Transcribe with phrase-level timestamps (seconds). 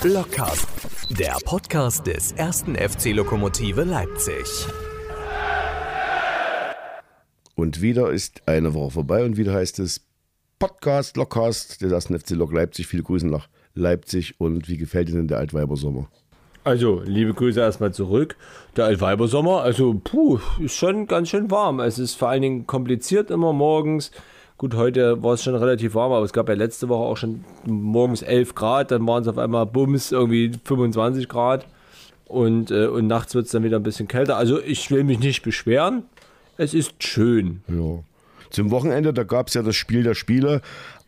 [0.00, 0.68] Blockcast,
[1.18, 4.44] der Podcast des ersten FC Lokomotive Leipzig.
[7.56, 10.06] Und wieder ist eine Woche vorbei und wieder heißt es
[10.60, 12.86] Podcast, Lockcast des ersten FC Lok Leipzig.
[12.86, 16.08] Viele Grüße nach Leipzig und wie gefällt Ihnen der Altweibersommer?
[16.62, 18.36] Also, liebe Grüße erstmal zurück.
[18.76, 21.80] Der Altweibersommer, also, puh, ist schon ganz schön warm.
[21.80, 24.12] Es ist vor allen Dingen kompliziert immer morgens.
[24.58, 27.44] Gut, heute war es schon relativ warm, aber es gab ja letzte Woche auch schon
[27.64, 31.64] morgens 11 Grad, dann waren es auf einmal Bums irgendwie 25 Grad
[32.26, 34.36] und, äh, und nachts wird es dann wieder ein bisschen kälter.
[34.36, 36.02] Also ich will mich nicht beschweren,
[36.56, 37.62] es ist schön.
[37.68, 38.00] Ja.
[38.50, 40.60] Zum Wochenende, da gab es ja das Spiel der Spiele.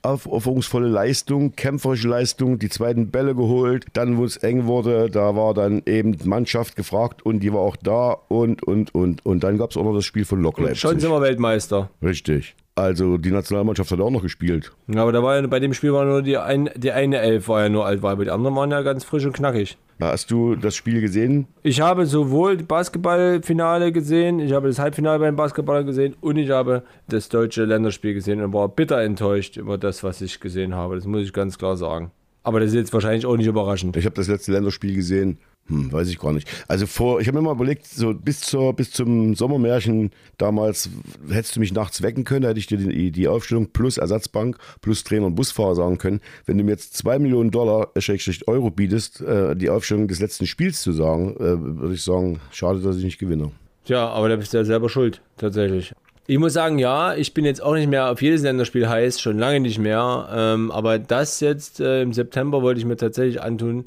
[0.03, 3.87] Aufopferungsvolle Leistung, kämpferische Leistung, die zweiten Bälle geholt.
[3.95, 7.77] Dann, wo es eng wurde, da war dann eben Mannschaft gefragt und die war auch
[7.77, 9.27] da und, und, und.
[9.27, 10.81] Und dann gab es auch noch das Spiel von Lok Leipzig.
[10.81, 11.91] Schon sind wir Weltmeister.
[12.01, 12.55] Richtig.
[12.81, 14.73] Also die Nationalmannschaft hat auch noch gespielt.
[14.89, 17.49] Ja, aber da war ja, bei dem Spiel war nur die, ein, die eine Elf
[17.49, 18.25] war ja nur Altweiber.
[18.25, 19.77] Die anderen waren ja ganz frisch und knackig.
[20.01, 21.47] Hast du das Spiel gesehen?
[21.63, 26.49] Ich habe sowohl das Basketballfinale gesehen, ich habe das Halbfinale beim Basketball gesehen und ich
[26.49, 30.95] habe das deutsche Länderspiel gesehen und war bitter enttäuscht über das, was ich gesehen habe.
[30.95, 32.13] Das muss ich ganz klar sagen.
[32.43, 33.95] Aber das ist jetzt wahrscheinlich auch nicht überraschend.
[33.99, 35.37] Ich habe das letzte Länderspiel gesehen.
[35.71, 36.49] Hm, weiß ich gar nicht.
[36.67, 40.91] Also vor, ich habe mir mal überlegt, so bis, zur, bis zum Sommermärchen damals
[41.31, 45.05] hättest du mich nachts wecken können, hätte ich dir die, die Aufstellung plus Ersatzbank plus
[45.05, 46.21] Trainer und Busfahrer sagen können.
[46.45, 50.19] Wenn du mir jetzt zwei Millionen Dollar, äh, Schrägstrich Euro bietest, äh, die Aufstellung des
[50.19, 53.53] letzten Spiels zu sagen, äh, würde ich sagen, schade, dass ich nicht gewinne.
[53.85, 55.95] Tja, aber da bist du ja selber schuld, tatsächlich.
[56.27, 59.39] Ich muss sagen, ja, ich bin jetzt auch nicht mehr auf jedes Länderspiel heiß, schon
[59.39, 60.29] lange nicht mehr.
[60.33, 63.85] Ähm, aber das jetzt äh, im September wollte ich mir tatsächlich antun.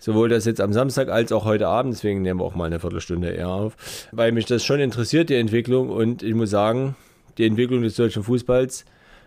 [0.00, 2.80] Sowohl das jetzt am Samstag als auch heute Abend, deswegen nehmen wir auch mal eine
[2.80, 3.76] Viertelstunde eher auf,
[4.12, 5.90] weil mich das schon interessiert, die Entwicklung.
[5.90, 6.96] Und ich muss sagen,
[7.36, 8.86] die Entwicklung des deutschen Fußballs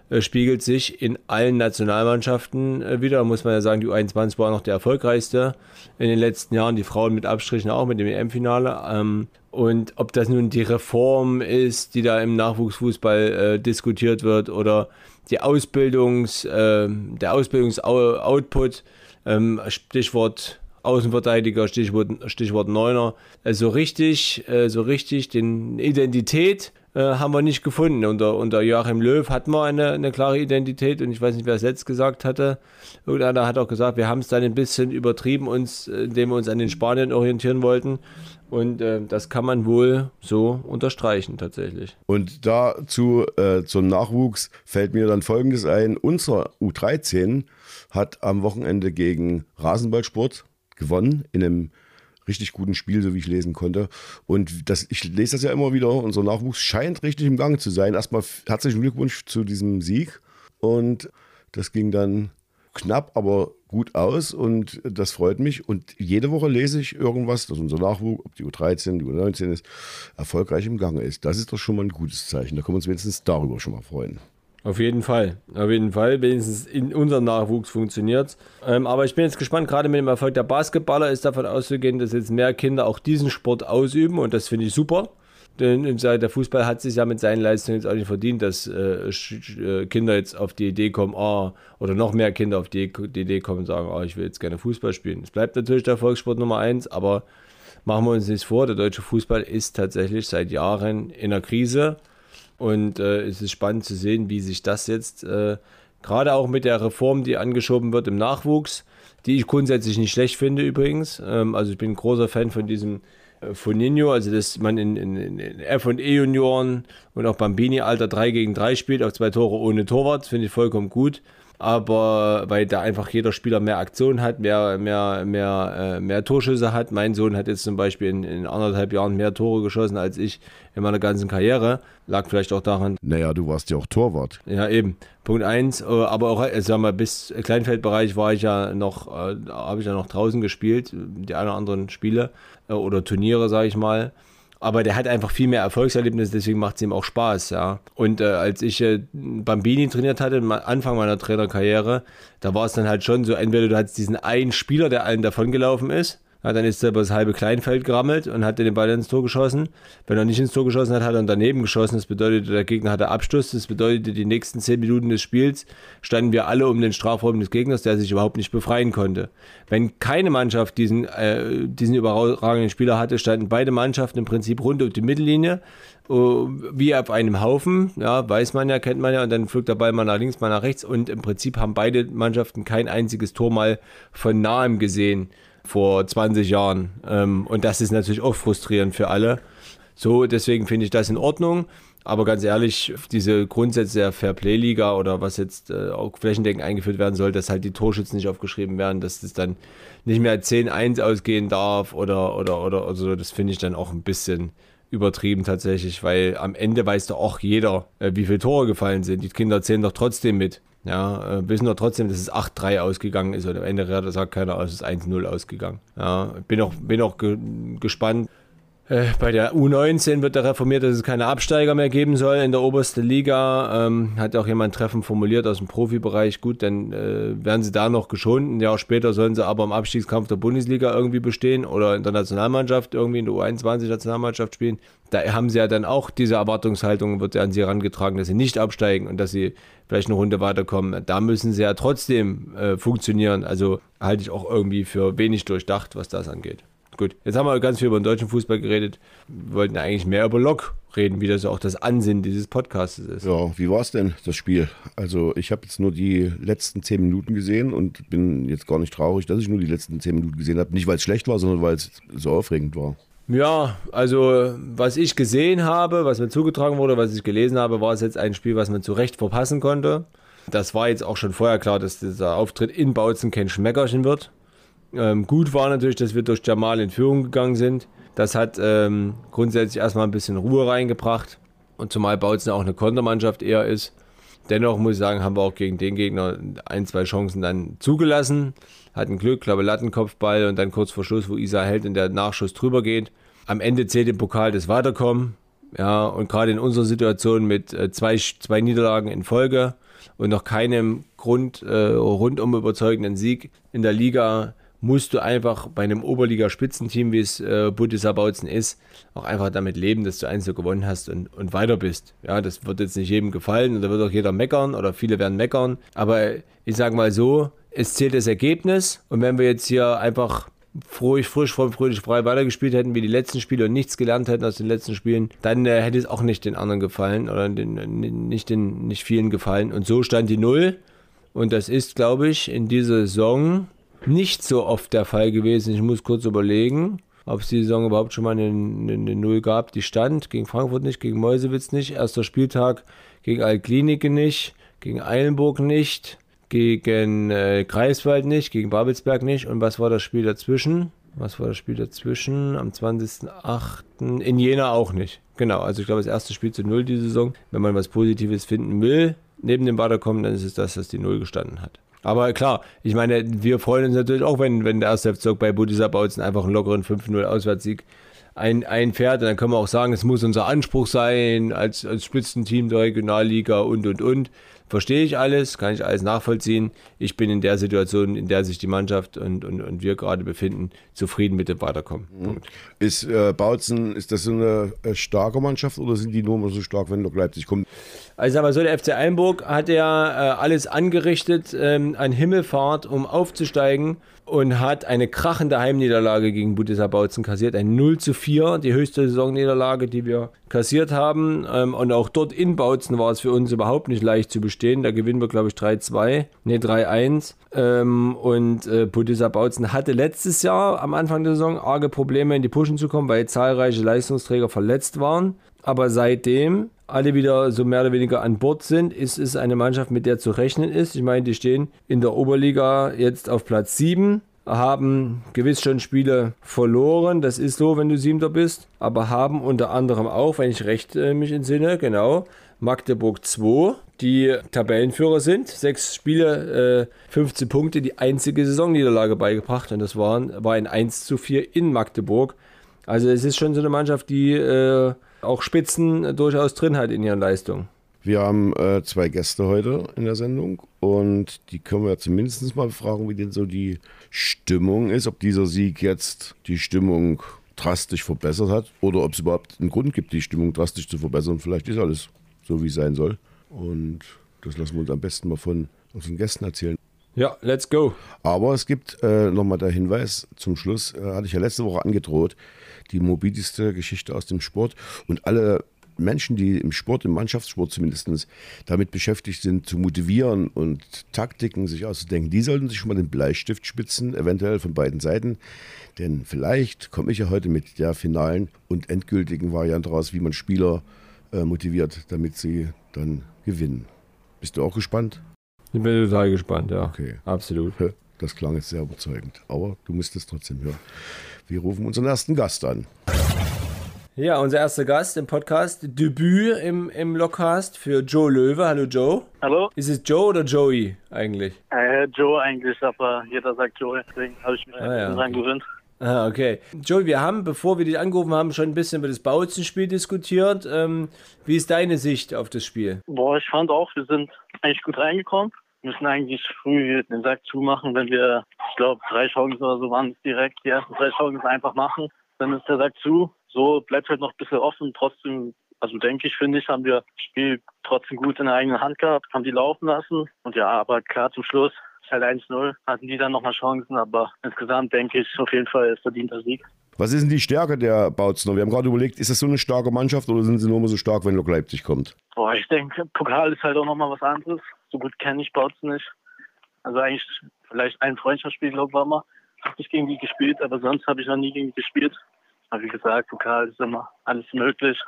[0.10, 3.24] äh, spiegelt sich in allen Nationalmannschaften äh, wieder.
[3.24, 5.54] Muss man ja sagen, die U21 war noch der erfolgreichste
[6.00, 8.82] in den letzten Jahren, die Frauen mit Abstrichen auch mit dem EM-Finale.
[8.90, 14.50] Ähm, und ob das nun die Reform ist, die da im Nachwuchsfußball äh, diskutiert wird
[14.50, 14.90] oder
[15.30, 18.84] die Ausbildungs, äh, der Ausbildungsoutput,
[19.26, 23.16] ähm, Stichwort Außenverteidiger, Stichwort, Stichwort Neuner.
[23.44, 28.06] Also richtig, äh, so richtig den Identität äh, haben wir nicht gefunden.
[28.06, 31.56] Unter, unter Joachim Löw hatten wir eine, eine klare Identität und ich weiß nicht, wer
[31.56, 32.60] es jetzt gesagt hatte.
[33.06, 36.50] Irgendeiner hat auch gesagt, wir haben es dann ein bisschen übertrieben, uns, indem wir uns
[36.50, 38.00] an den Spaniern orientieren wollten.
[38.50, 41.98] Und äh, das kann man wohl so unterstreichen tatsächlich.
[42.06, 45.98] Und dazu äh, zum Nachwuchs fällt mir dann Folgendes ein.
[45.98, 47.46] Unser U13
[47.90, 50.46] hat am Wochenende gegen Rasenballsport
[50.76, 51.72] gewonnen in einem
[52.28, 53.90] richtig guten Spiel, so wie ich lesen konnte.
[54.26, 55.90] Und das, ich lese das ja immer wieder.
[55.90, 57.94] Unser Nachwuchs scheint richtig im Gange zu sein.
[57.94, 60.22] Erstmal herzlichen Glückwunsch zu diesem Sieg.
[60.60, 61.10] Und
[61.52, 62.32] das ging dann
[62.74, 65.68] knapp, aber gut aus und das freut mich.
[65.68, 69.66] Und jede Woche lese ich irgendwas, dass unser Nachwuchs, ob die U13, die U19 ist,
[70.18, 71.26] erfolgreich im Gange ist.
[71.26, 72.56] Das ist doch schon mal ein gutes Zeichen.
[72.56, 74.20] Da können wir uns wenigstens darüber schon mal freuen.
[74.64, 76.22] Auf jeden Fall, auf jeden Fall.
[76.22, 80.34] Wenigstens in unserem Nachwuchs funktioniert ähm, Aber ich bin jetzt gespannt, gerade mit dem Erfolg
[80.36, 84.48] der Basketballer ist davon auszugehen, dass jetzt mehr Kinder auch diesen Sport ausüben und das
[84.48, 85.10] finde ich super.
[85.60, 89.10] Denn der Fußball hat sich ja mit seinen Leistungen jetzt auch nicht verdient, dass äh,
[89.10, 93.40] äh, Kinder jetzt auf die Idee kommen, oh, oder noch mehr Kinder auf die, Idee
[93.40, 95.22] kommen und sagen, oh, ich will jetzt gerne Fußball spielen.
[95.22, 97.24] Es bleibt natürlich der Volkssport Nummer eins, aber
[97.86, 101.98] machen wir uns nichts vor, der deutsche Fußball ist tatsächlich seit Jahren in der Krise.
[102.58, 105.58] Und äh, es ist spannend zu sehen, wie sich das jetzt, äh,
[106.02, 108.86] gerade auch mit der Reform, die angeschoben wird im Nachwuchs,
[109.26, 111.22] die ich grundsätzlich nicht schlecht finde übrigens.
[111.26, 113.02] Ähm, also ich bin ein großer Fan von diesem
[113.42, 118.32] äh, von Nino, also dass man in, in, in F- und auch Bambini Alter 3
[118.32, 121.22] gegen 3 spielt, auf zwei Tore ohne Torwart, finde ich vollkommen gut
[121.60, 126.74] aber weil da einfach jeder Spieler mehr Aktion hat, mehr, mehr, mehr, äh, mehr Torschüsse
[126.74, 126.92] hat.
[126.92, 130.40] Mein Sohn hat jetzt zum Beispiel in, in, anderthalb Jahren mehr Tore geschossen als ich
[130.76, 131.80] in meiner ganzen Karriere.
[132.08, 132.98] Lag vielleicht auch daran.
[133.02, 134.40] Naja, du warst ja auch Torwart.
[134.46, 134.98] Ja, eben.
[135.24, 135.82] Punkt eins.
[135.82, 139.86] Äh, aber auch, äh, sagen wir, bis Kleinfeldbereich war ich ja noch, äh, habe ich
[139.86, 142.32] ja noch draußen gespielt, die ein oder anderen Spiele
[142.68, 144.12] oder Turniere, sage ich mal
[144.64, 147.80] aber der hat einfach viel mehr Erfolgserlebnisse, deswegen macht es ihm auch Spaß, ja.
[147.96, 152.04] Und äh, als ich äh, Bambini trainiert hatte, Anfang meiner Trainerkarriere,
[152.40, 155.22] da war es dann halt schon so, entweder du hattest diesen einen Spieler, der allen
[155.22, 158.90] davongelaufen ist, Ja, dann ist er über das halbe Kleinfeld gerammelt und hat den Ball
[158.90, 159.70] ins Tor geschossen.
[160.08, 161.96] Wenn er nicht ins Tor geschossen hat, hat er daneben geschossen.
[161.96, 163.52] Das bedeutet, der Gegner hatte Abschluss.
[163.52, 165.66] Das bedeutet, die nächsten zehn Minuten des Spiels
[166.02, 169.30] standen wir alle um den Strafraum des Gegners, der sich überhaupt nicht befreien konnte.
[169.70, 174.82] Wenn keine Mannschaft diesen, äh, diesen überragenden Spieler hatte, standen beide Mannschaften im Prinzip rund
[174.82, 175.62] um die Mittellinie
[176.10, 179.66] uh, wie auf einem Haufen, ja, weiß man ja, kennt man ja, und dann flog
[179.66, 182.88] der Ball mal nach links, mal nach rechts und im Prinzip haben beide Mannschaften kein
[182.88, 183.80] einziges Tor mal
[184.12, 185.30] von nahem gesehen
[185.66, 186.92] vor 20 Jahren.
[187.08, 189.40] Ähm, und das ist natürlich auch frustrierend für alle.
[189.96, 191.66] So, deswegen finde ich das in Ordnung.
[192.06, 197.16] Aber ganz ehrlich, diese Grundsätze der Fairplay-Liga oder was jetzt äh, auch flächendeckend eingeführt werden
[197.16, 199.56] soll, dass halt die Torschützen nicht aufgeschrieben werden, dass das dann
[200.04, 204.02] nicht mehr 10-1 ausgehen darf oder, oder, oder, also das finde ich dann auch ein
[204.02, 204.52] bisschen
[204.90, 209.24] übertrieben tatsächlich, weil am Ende weiß doch auch jeder, äh, wie viele Tore gefallen sind.
[209.24, 210.62] Die Kinder zählen doch trotzdem mit.
[210.86, 214.60] Ja, äh, wissen doch trotzdem, dass es 8-3 ausgegangen ist und am Ende sagt keiner,
[214.60, 215.80] es ist 1-0 ausgegangen.
[215.96, 217.38] Ja, bin auch, bin auch ge
[217.80, 218.30] gespannt.
[218.90, 222.52] Äh, bei der U19 wird da reformiert, dass es keine Absteiger mehr geben soll in
[222.52, 223.88] der obersten Liga.
[223.88, 226.42] Ähm, hat auch jemand Treffen formuliert aus dem Profibereich.
[226.42, 228.58] Gut, dann äh, werden sie da noch geschont.
[228.58, 232.12] Ein Jahr später sollen sie aber im Abstiegskampf der Bundesliga irgendwie bestehen oder in der
[232.12, 234.80] Nationalmannschaft, irgendwie in der U21-Nationalmannschaft spielen.
[235.12, 238.58] Da haben sie ja dann auch diese Erwartungshaltung, wird an sie herangetragen, dass sie nicht
[238.58, 239.54] absteigen und dass sie
[239.88, 241.06] vielleicht eine Runde weiterkommen.
[241.06, 243.46] Da müssen sie ja trotzdem äh, funktionieren.
[243.46, 246.66] Also halte ich auch irgendwie für wenig durchdacht, was das angeht.
[246.98, 249.00] Gut, jetzt haben wir ganz viel über den deutschen Fußball geredet.
[249.28, 253.26] Wir wollten eigentlich mehr über Lok reden, wie das auch das Ansinnen dieses Podcasts ist.
[253.26, 254.70] Ja, wie war es denn, das Spiel?
[254.96, 258.94] Also, ich habe jetzt nur die letzten zehn Minuten gesehen und bin jetzt gar nicht
[258.94, 260.74] traurig, dass ich nur die letzten zehn Minuten gesehen habe.
[260.74, 262.96] Nicht, weil es schlecht war, sondern weil es so aufregend war.
[263.28, 267.94] Ja, also was ich gesehen habe, was mir zugetragen wurde, was ich gelesen habe, war
[267.94, 270.06] es jetzt ein Spiel, was man zu Recht verpassen konnte.
[270.52, 274.32] Das war jetzt auch schon vorher klar, dass dieser Auftritt in Bautzen kein Schmeckerchen wird.
[274.94, 277.88] Ähm, gut war natürlich, dass wir durch Jamal in Führung gegangen sind.
[278.16, 281.40] Das hat ähm, grundsätzlich erstmal ein bisschen Ruhe reingebracht.
[281.78, 283.94] Und zumal Bautzen auch eine Kontermannschaft eher ist.
[284.50, 288.54] Dennoch muss ich sagen, haben wir auch gegen den Gegner ein, zwei Chancen dann zugelassen.
[288.94, 292.54] Hatten Glück, glaube Lattenkopfball und dann kurz vor Schluss, wo Isa hält und der Nachschuss
[292.54, 293.12] drüber geht.
[293.48, 295.36] Am Ende zählt im Pokal das Weiterkommen.
[295.78, 299.74] Ja, und gerade in unserer Situation mit äh, zwei, zwei Niederlagen in Folge
[300.18, 305.84] und noch keinem Grund äh, rundum überzeugenden Sieg in der Liga musst du einfach bei
[305.84, 308.80] einem Oberliga-Spitzenteam, wie es äh, Bautzen ist,
[309.14, 312.14] auch einfach damit leben, dass du eins so gewonnen hast und, und weiter bist.
[312.22, 315.20] Ja, das wird jetzt nicht jedem gefallen und da wird auch jeder meckern oder viele
[315.20, 315.78] werden meckern.
[315.96, 316.34] Aber
[316.66, 320.50] ich sage mal so, es zählt das Ergebnis und wenn wir jetzt hier einfach
[321.00, 324.44] ruhig, frisch, voll, fröhlich, frei weitergespielt hätten wie die letzten Spiele und nichts gelernt hätten
[324.44, 328.28] aus den letzten Spielen, dann äh, hätte es auch nicht den anderen gefallen oder den,
[328.28, 329.72] nicht, den, nicht vielen gefallen.
[329.72, 330.78] Und so stand die Null.
[331.34, 333.68] Und das ist, glaube ich, in dieser Saison
[334.08, 335.74] nicht so oft der Fall gewesen.
[335.74, 339.72] Ich muss kurz überlegen, ob es die Saison überhaupt schon mal eine, Null gab.
[339.72, 341.92] Die stand gegen Frankfurt nicht, gegen Mäusewitz nicht.
[341.92, 342.84] Erster Spieltag
[343.22, 346.18] gegen Altklinike nicht, gegen Eilenburg nicht,
[346.50, 349.48] gegen äh, Greifswald nicht, gegen Babelsberg nicht.
[349.48, 350.92] Und was war das Spiel dazwischen?
[351.16, 352.58] Was war das Spiel dazwischen?
[352.58, 354.22] Am 20.08.
[354.22, 355.22] in Jena auch nicht.
[355.38, 357.34] Genau, also ich glaube, das erste Spiel zu Null die Saison.
[357.52, 361.00] Wenn man was Positives finden will, neben dem Weiterkommen, dann ist es das, dass die
[361.00, 361.80] Null gestanden hat.
[362.04, 365.52] Aber klar, ich meine, wir freuen uns natürlich auch, wenn, wenn der erste FC bei
[365.52, 367.84] Budisa Bautzen einfach einen lockeren 5-0 Auswärtssieg
[368.36, 369.22] ein, einfährt.
[369.22, 372.80] Und dann können wir auch sagen, es muss unser Anspruch sein als, als Spitzenteam der
[372.80, 374.32] Regionalliga und, und, und.
[374.74, 376.72] Verstehe ich alles, kann ich alles nachvollziehen.
[376.98, 380.24] Ich bin in der Situation, in der sich die Mannschaft und, und, und wir gerade
[380.24, 382.08] befinden, zufrieden mit dem Weiterkommen.
[382.12, 382.38] Mhm.
[382.80, 386.50] Ist äh, Bautzen, ist das so eine äh, starke Mannschaft oder sind die nur mal
[386.50, 387.68] so stark, wenn noch Leipzig kommt?
[388.18, 393.06] Also aber so, der FC Einburg hat ja äh, alles angerichtet ähm, an Himmelfahrt, um
[393.06, 397.56] aufzusteigen und hat eine krachende Heimniederlage gegen Budisa Bautzen kassiert.
[397.56, 401.46] Ein 0 zu 4, die höchste Saisonniederlage, die wir kassiert haben.
[401.52, 404.84] Ähm, und auch dort in Bautzen war es für uns überhaupt nicht leicht zu bestehen.
[404.84, 407.36] Da gewinnen wir, glaube ich, 3-2, ne 3-1.
[407.54, 412.42] Ähm, und äh, Budisa Bautzen hatte letztes Jahr am Anfang der Saison arge Probleme in
[412.42, 415.36] die Pushen zu kommen, weil zahlreiche Leistungsträger verletzt waren.
[415.64, 419.92] Aber seitdem alle wieder so mehr oder weniger an Bord sind, ist es eine Mannschaft,
[419.92, 420.96] mit der zu rechnen ist.
[420.96, 426.34] Ich meine, die stehen in der Oberliga jetzt auf Platz 7, haben gewiss schon Spiele
[426.42, 427.22] verloren.
[427.22, 430.96] Das ist so, wenn du Siebter bist, aber haben unter anderem auch, wenn ich recht
[430.96, 432.26] äh, mich entsinne, genau,
[432.60, 435.48] Magdeburg 2, die Tabellenführer sind.
[435.48, 441.06] Sechs Spiele, äh, 15 Punkte, die einzige Saisonniederlage beigebracht und das waren, war ein 1
[441.06, 442.36] zu 4 in Magdeburg.
[442.86, 447.04] Also es ist schon so eine Mannschaft, die äh, auch Spitzen durchaus drin hat in
[447.04, 447.68] ihren Leistungen.
[448.04, 452.68] Wir haben äh, zwei Gäste heute in der Sendung und die können wir zumindest mal
[452.68, 457.24] befragen, wie denn so die Stimmung ist, ob dieser Sieg jetzt die Stimmung
[457.56, 461.40] drastisch verbessert hat oder ob es überhaupt einen Grund gibt, die Stimmung drastisch zu verbessern.
[461.40, 462.10] Vielleicht ist alles
[462.46, 463.18] so, wie es sein soll.
[463.50, 464.00] Und
[464.42, 466.78] das lassen wir uns am besten mal von unseren Gästen erzählen.
[467.16, 467.94] Ja, let's go.
[468.24, 471.86] Aber es gibt äh, nochmal der Hinweis zum Schluss, äh, hatte ich ja letzte Woche
[471.86, 472.36] angedroht,
[472.92, 474.76] die morbideste Geschichte aus dem Sport.
[475.08, 475.64] Und alle
[475.98, 478.28] Menschen, die im Sport, im Mannschaftssport zumindest,
[478.66, 483.10] damit beschäftigt sind, zu motivieren und Taktiken sich auszudenken, die sollten sich schon mal den
[483.10, 485.38] Bleistift spitzen, eventuell von beiden Seiten.
[486.00, 490.34] Denn vielleicht komme ich ja heute mit der finalen und endgültigen Variante raus, wie man
[490.34, 490.82] Spieler
[491.32, 493.86] äh, motiviert, damit sie dann gewinnen.
[494.40, 495.22] Bist du auch gespannt?
[495.72, 496.86] Ich bin total gespannt, ja.
[496.86, 497.16] Okay.
[497.26, 497.74] Absolut.
[498.24, 499.42] Das klang jetzt sehr überzeugend.
[499.50, 500.80] Aber du musst es trotzdem hören.
[501.50, 502.88] Wir rufen unseren ersten Gast an.
[504.16, 508.66] Ja, unser erster Gast im Podcast, Debüt im, im Lockcast für Joe Löwe.
[508.66, 509.24] Hallo Joe.
[509.42, 509.72] Hallo?
[509.76, 511.54] Ist es Joe oder Joey eigentlich?
[511.72, 515.64] Äh, Joe eigentlich, aber jeder sagt Joe, deswegen habe ich mir Ah, ja, dran gewöhnt.
[516.00, 516.60] Ah, okay.
[516.82, 520.66] Joey, wir haben, bevor wir dich angerufen haben, schon ein bisschen über das Bautzen-Spiel diskutiert.
[520.72, 521.10] Ähm,
[521.46, 523.02] wie ist deine Sicht auf das Spiel?
[523.06, 524.30] Boah, ich fand auch, wir sind
[524.62, 525.52] eigentlich gut reingekommen.
[525.84, 529.92] Wir müssen eigentlich früh den Sack zumachen, wenn wir, ich glaube, drei Chancen oder so
[529.92, 530.60] waren es direkt.
[530.64, 532.08] Die ersten drei Chancen einfach machen.
[532.40, 533.34] Dann ist der Sack zu.
[533.50, 534.94] So bleibt halt noch ein bisschen offen.
[534.98, 538.80] Trotzdem, also denke ich, finde ich, haben wir das Spiel trotzdem gut in der eigenen
[538.80, 540.30] Hand gehabt, haben die laufen lassen.
[540.44, 543.98] Und ja, aber klar zum Schluss ist halt 1-0, hatten die dann nochmal Chancen.
[543.98, 546.64] Aber insgesamt denke ich, auf jeden Fall ist verdienter Sieg.
[546.98, 548.56] Was ist denn die Stärke der Bautzner?
[548.56, 550.88] Wir haben gerade überlegt, ist das so eine starke Mannschaft oder sind sie nur mal
[550.88, 552.16] so stark, wenn Lok Leipzig kommt?
[552.36, 554.62] Boah, ich denke, Pokal ist halt auch nochmal was anderes.
[554.94, 556.08] So gut kenne ich Bautzen nicht.
[556.84, 557.28] Also eigentlich
[557.68, 559.24] vielleicht ein Freundschaftsspiel, glaube ich, war mal.
[559.64, 562.16] Habe ich gegen die gespielt, aber sonst habe ich noch nie gegen die gespielt.
[562.70, 565.02] Aber wie gesagt, Pokal ist immer alles möglich.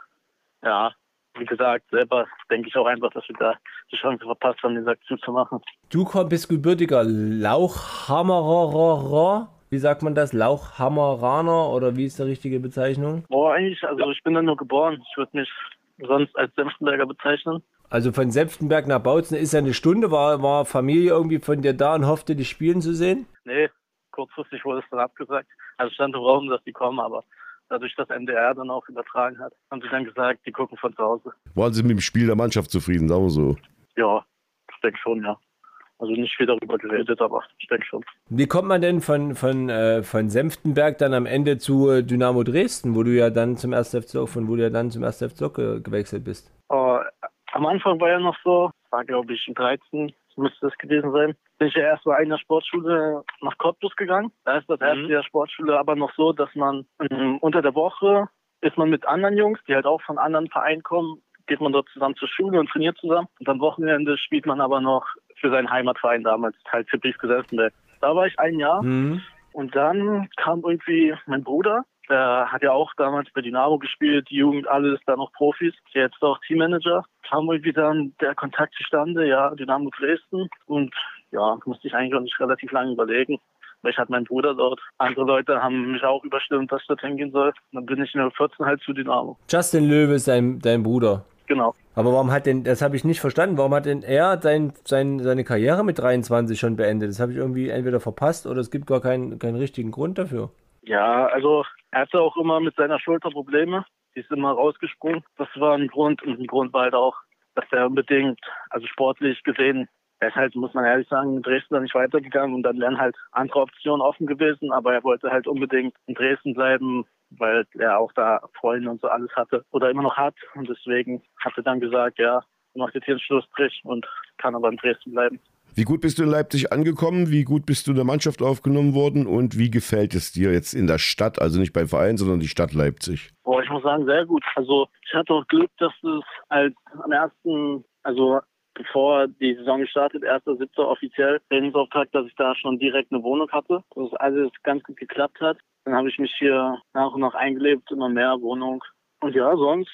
[0.63, 0.91] Ja,
[1.37, 3.53] wie gesagt, selber denke ich auch einfach, dass wir da
[3.91, 5.61] die Chance verpasst haben, den Sack zuzumachen.
[5.91, 9.49] Du bist gebürtiger Lauchhammerer.
[9.69, 10.33] Wie sagt man das?
[10.33, 13.23] Lauchhammeraner oder wie ist die richtige Bezeichnung?
[13.29, 15.03] Boah, eigentlich, also ich bin da nur geboren.
[15.11, 15.51] Ich würde mich
[15.99, 17.61] sonst als Senftenberger bezeichnen.
[17.95, 20.11] Also von Senftenberg nach Bautzen ist ja eine Stunde.
[20.11, 23.25] War, war Familie irgendwie von dir da und hoffte, dich spielen zu sehen?
[23.45, 23.69] Nee,
[24.11, 25.47] kurzfristig wurde es dann abgesagt.
[25.77, 27.23] Also es stand im Raum, dass die kommen, aber
[27.69, 31.01] dadurch, dass NDR dann auch übertragen hat, haben sie dann gesagt, die gucken von zu
[31.01, 31.31] Hause.
[31.53, 33.55] Waren sie mit dem Spiel der Mannschaft zufrieden, sagen wir so?
[33.95, 34.25] Ja,
[34.69, 35.37] ich denke schon, ja.
[35.97, 38.03] Also nicht viel darüber geredet, aber ich denke schon.
[38.27, 42.43] Wie kommt man denn von, von, äh, von Senftenberg dann am Ende zu äh, Dynamo
[42.43, 43.91] Dresden, wo du ja dann zum 1.
[43.91, 45.19] FC von wo du ja dann zum 1.
[45.19, 46.51] FC ge gewechselt bist?
[46.69, 46.99] Äh,
[47.55, 51.69] am Anfang war ja noch so, war glaube ich 13, müsste es gewesen sein, bin
[51.69, 54.31] ich ja erst bei einer Sportschule nach Cottbus gegangen.
[54.43, 58.27] Da ist das erste Jahr Sportschule aber noch so, dass man ähm, unter der Woche
[58.59, 61.87] ist man mit anderen Jungs, die halt auch von anderen Vereinen kommen, geht man dort
[61.89, 63.27] zusammen zur Schule und trainiert zusammen.
[63.39, 65.05] Und am Wochenende spielt man aber noch
[65.39, 67.73] für seinen Heimatverein damals, halt für Brief Senftenberg.
[68.01, 68.81] Da war ich ein Jahr.
[68.83, 69.21] Mhm.
[69.53, 74.37] Und dann kam irgendwie mein Bruder, der hat ja auch damals bei Dynamo gespielt, die
[74.37, 77.05] Jugend, alles, da noch Profis, jetzt auch Teammanager.
[77.27, 80.49] Kam irgendwie dann der Kontakt zustande, ja, Dynamo Dresden.
[80.65, 80.93] Und
[81.31, 83.39] ja, musste ich eigentlich auch nicht relativ lange überlegen.
[83.81, 84.79] Vielleicht hat mein Bruder dort.
[84.97, 87.53] Andere Leute haben mich auch überstimmt, dass ich dort hingehen soll.
[87.71, 89.37] Dann bin ich in der 14 halt zu Dynamo.
[89.49, 91.25] Justin Löwe ist dein, dein Bruder.
[91.47, 91.75] Genau.
[91.93, 95.19] Aber warum hat denn, das habe ich nicht verstanden, warum hat denn er sein, sein,
[95.19, 97.09] seine Karriere mit 23 schon beendet?
[97.09, 100.49] Das habe ich irgendwie entweder verpasst oder es gibt gar keinen, keinen richtigen Grund dafür.
[100.85, 103.85] Ja, also er hatte auch immer mit seiner Schulter Probleme.
[104.15, 105.23] Die ist immer rausgesprungen.
[105.37, 107.15] Das war ein Grund und ein Grund war halt auch,
[107.55, 108.39] dass er unbedingt,
[108.69, 109.89] also sportlich gesehen,
[110.19, 113.15] er ist halt, muss man ehrlich sagen, in Dresden nicht weitergegangen und dann wären halt
[113.31, 118.13] andere Optionen offen gewesen, aber er wollte halt unbedingt in Dresden bleiben, weil er auch
[118.13, 121.81] da Freunde und so alles hatte oder immer noch hat und deswegen hat er dann
[121.81, 125.39] gesagt, ja, er macht jetzt hier einen Schlussstrich und kann aber in Dresden bleiben.
[125.77, 127.31] Wie gut bist du in Leipzig angekommen?
[127.31, 129.27] Wie gut bist du in der Mannschaft aufgenommen worden?
[129.27, 132.47] Und wie gefällt es dir jetzt in der Stadt, also nicht beim Verein, sondern die
[132.47, 133.31] Stadt Leipzig?
[133.43, 134.41] Boah, ich muss sagen, sehr gut.
[134.55, 138.39] Also ich hatte auch Glück, dass es als am ersten, also
[138.73, 140.79] bevor die Saison gestartet, 1.7.
[140.79, 145.41] offiziell Trainingsauftrag, dass ich da schon direkt eine Wohnung hatte, dass alles ganz gut geklappt
[145.41, 145.57] hat.
[145.83, 148.81] Dann habe ich mich hier nach und nach eingelebt, immer mehr Wohnung.
[149.25, 149.89] Und ja, sonst,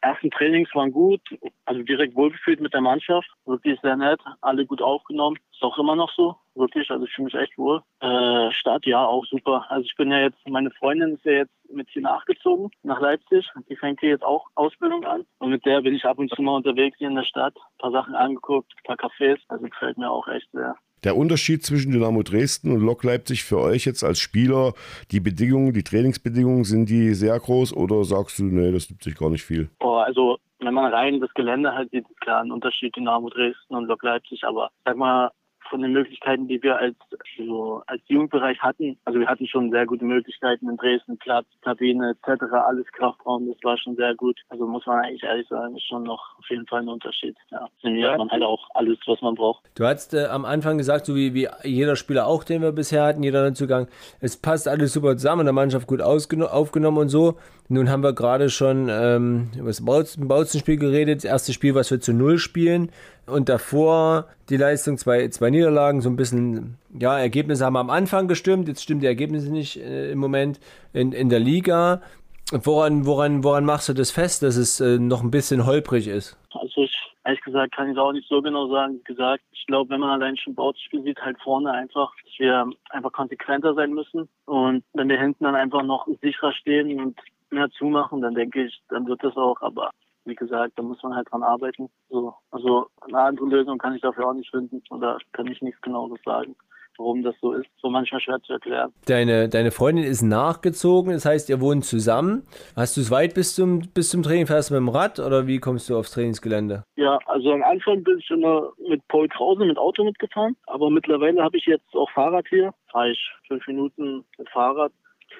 [0.00, 1.20] ersten Trainings waren gut,
[1.66, 5.94] also direkt wohlgefühlt mit der Mannschaft, wirklich sehr nett, alle gut aufgenommen, ist auch immer
[5.94, 7.80] noch so, wirklich, also ich fühle mich echt wohl.
[8.00, 9.66] Äh, Stadt, ja, auch super.
[9.68, 13.48] Also ich bin ja jetzt, meine Freundin ist ja jetzt mit hier nachgezogen, nach Leipzig,
[13.68, 15.26] die fängt hier jetzt auch Ausbildung an.
[15.38, 17.78] Und mit der bin ich ab und zu mal unterwegs hier in der Stadt, ein
[17.78, 20.74] paar Sachen angeguckt, ein paar Cafés, also gefällt mir auch echt sehr.
[21.04, 24.72] Der Unterschied zwischen Dynamo Dresden und Lok Leipzig für euch jetzt als Spieler,
[25.10, 29.16] die Bedingungen, die Trainingsbedingungen, sind die sehr groß oder sagst du, nee, das gibt sich
[29.16, 29.68] gar nicht viel?
[29.80, 33.74] Boah, also wenn man rein das Gelände halt sieht, ist klar ein Unterschied Dynamo Dresden
[33.74, 35.32] und Lok Leipzig, aber sag mal,
[35.72, 36.94] von den Möglichkeiten, die wir als,
[37.38, 38.98] so, als Jugendbereich hatten.
[39.06, 43.56] Also wir hatten schon sehr gute Möglichkeiten in Dresden, Platz, Kabine etc., alles Kraftraum, das
[43.64, 44.38] war schon sehr gut.
[44.50, 47.34] Also muss man eigentlich ehrlich sagen, ist schon noch auf jeden Fall ein Unterschied.
[47.50, 49.64] Ja, hier hat man halt auch alles, was man braucht.
[49.74, 53.04] Du hast äh, am Anfang gesagt, so wie, wie jeder Spieler auch, den wir bisher
[53.04, 53.88] hatten, jeder Zugang,
[54.20, 57.38] es passt alles super zusammen, der Mannschaft gut aufgenommen und so.
[57.72, 62.00] Nun haben wir gerade schon ähm, über das Bautzen-Spiel geredet, das erste Spiel, was wir
[62.00, 62.90] zu Null spielen
[63.24, 68.28] und davor die Leistung, zwei, zwei Niederlagen, so ein bisschen, ja, Ergebnisse haben am Anfang
[68.28, 70.60] gestimmt, jetzt stimmen die Ergebnisse nicht äh, im Moment
[70.92, 72.02] in, in der Liga.
[72.50, 76.36] Woran, woran, woran machst du das fest, dass es äh, noch ein bisschen holprig ist?
[76.50, 78.98] Also ich, ehrlich gesagt, kann ich auch nicht so genau sagen.
[78.98, 82.66] Wie gesagt, ich glaube, wenn man allein schon Bautspiel sieht, halt vorne einfach, dass wir
[82.90, 84.28] einfach konsequenter sein müssen.
[84.44, 87.18] Und wenn wir hinten dann einfach noch sicherer stehen und
[87.52, 89.60] mehr zumachen, dann denke ich, dann wird das auch.
[89.60, 89.90] Aber
[90.24, 91.88] wie gesagt, da muss man halt dran arbeiten.
[92.08, 95.80] So, also eine andere Lösung kann ich dafür auch nicht finden oder kann ich nichts
[95.80, 96.56] genaues sagen
[96.98, 97.68] warum das so ist.
[97.80, 98.92] So manchmal schwer zu erklären.
[99.06, 102.42] Deine, deine Freundin ist nachgezogen, das heißt, ihr wohnt zusammen.
[102.76, 104.46] Hast du es weit bis zum, bis zum Training?
[104.46, 106.84] Fährst du mit dem Rad oder wie kommst du aufs Trainingsgelände?
[106.96, 111.42] Ja, also am Anfang bin ich immer mit Paul Krause mit Auto mitgefahren, aber mittlerweile
[111.42, 112.72] habe ich jetzt auch Fahrrad hier.
[112.90, 114.92] Fahre ich fünf Minuten mit Fahrrad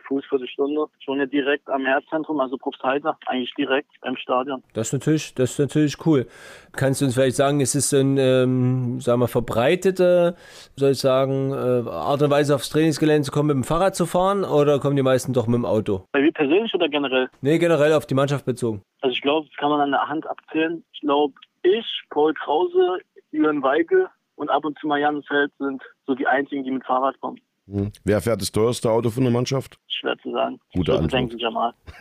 [0.07, 0.87] Fuß für die Stunde.
[1.05, 4.63] Schon ja direkt am Herzzentrum, also Propstheiter, eigentlich direkt beim Stadion.
[4.75, 6.27] Das ist natürlich, das ist natürlich cool.
[6.73, 10.37] Kannst du uns vielleicht sagen, ist es ein, ähm, sagen wir, verbreitete,
[10.77, 14.07] soll ich sagen, äh, Art und Weise aufs Trainingsgelände zu kommen, mit dem Fahrrad zu
[14.07, 16.05] fahren oder kommen die meisten doch mit dem Auto?
[16.13, 17.29] Bei mir persönlich oder generell?
[17.41, 18.83] Nee, generell auf die Mannschaft bezogen.
[19.01, 20.85] Also ich glaube, das kann man an der Hand abzählen.
[20.93, 22.99] Ich glaube, ich, Paul Krause,
[23.31, 26.85] Jürgen Weige und ab und zu mal Jan Feld sind so die einzigen, die mit
[26.85, 27.41] Fahrrad kommen.
[27.69, 27.93] Hm.
[28.05, 29.79] Wer fährt das teuerste Auto von der Mannschaft?
[29.87, 30.59] Schwer zu sagen.
[30.75, 31.13] Gute Antwort.
[31.13, 31.73] Denken, Jamal.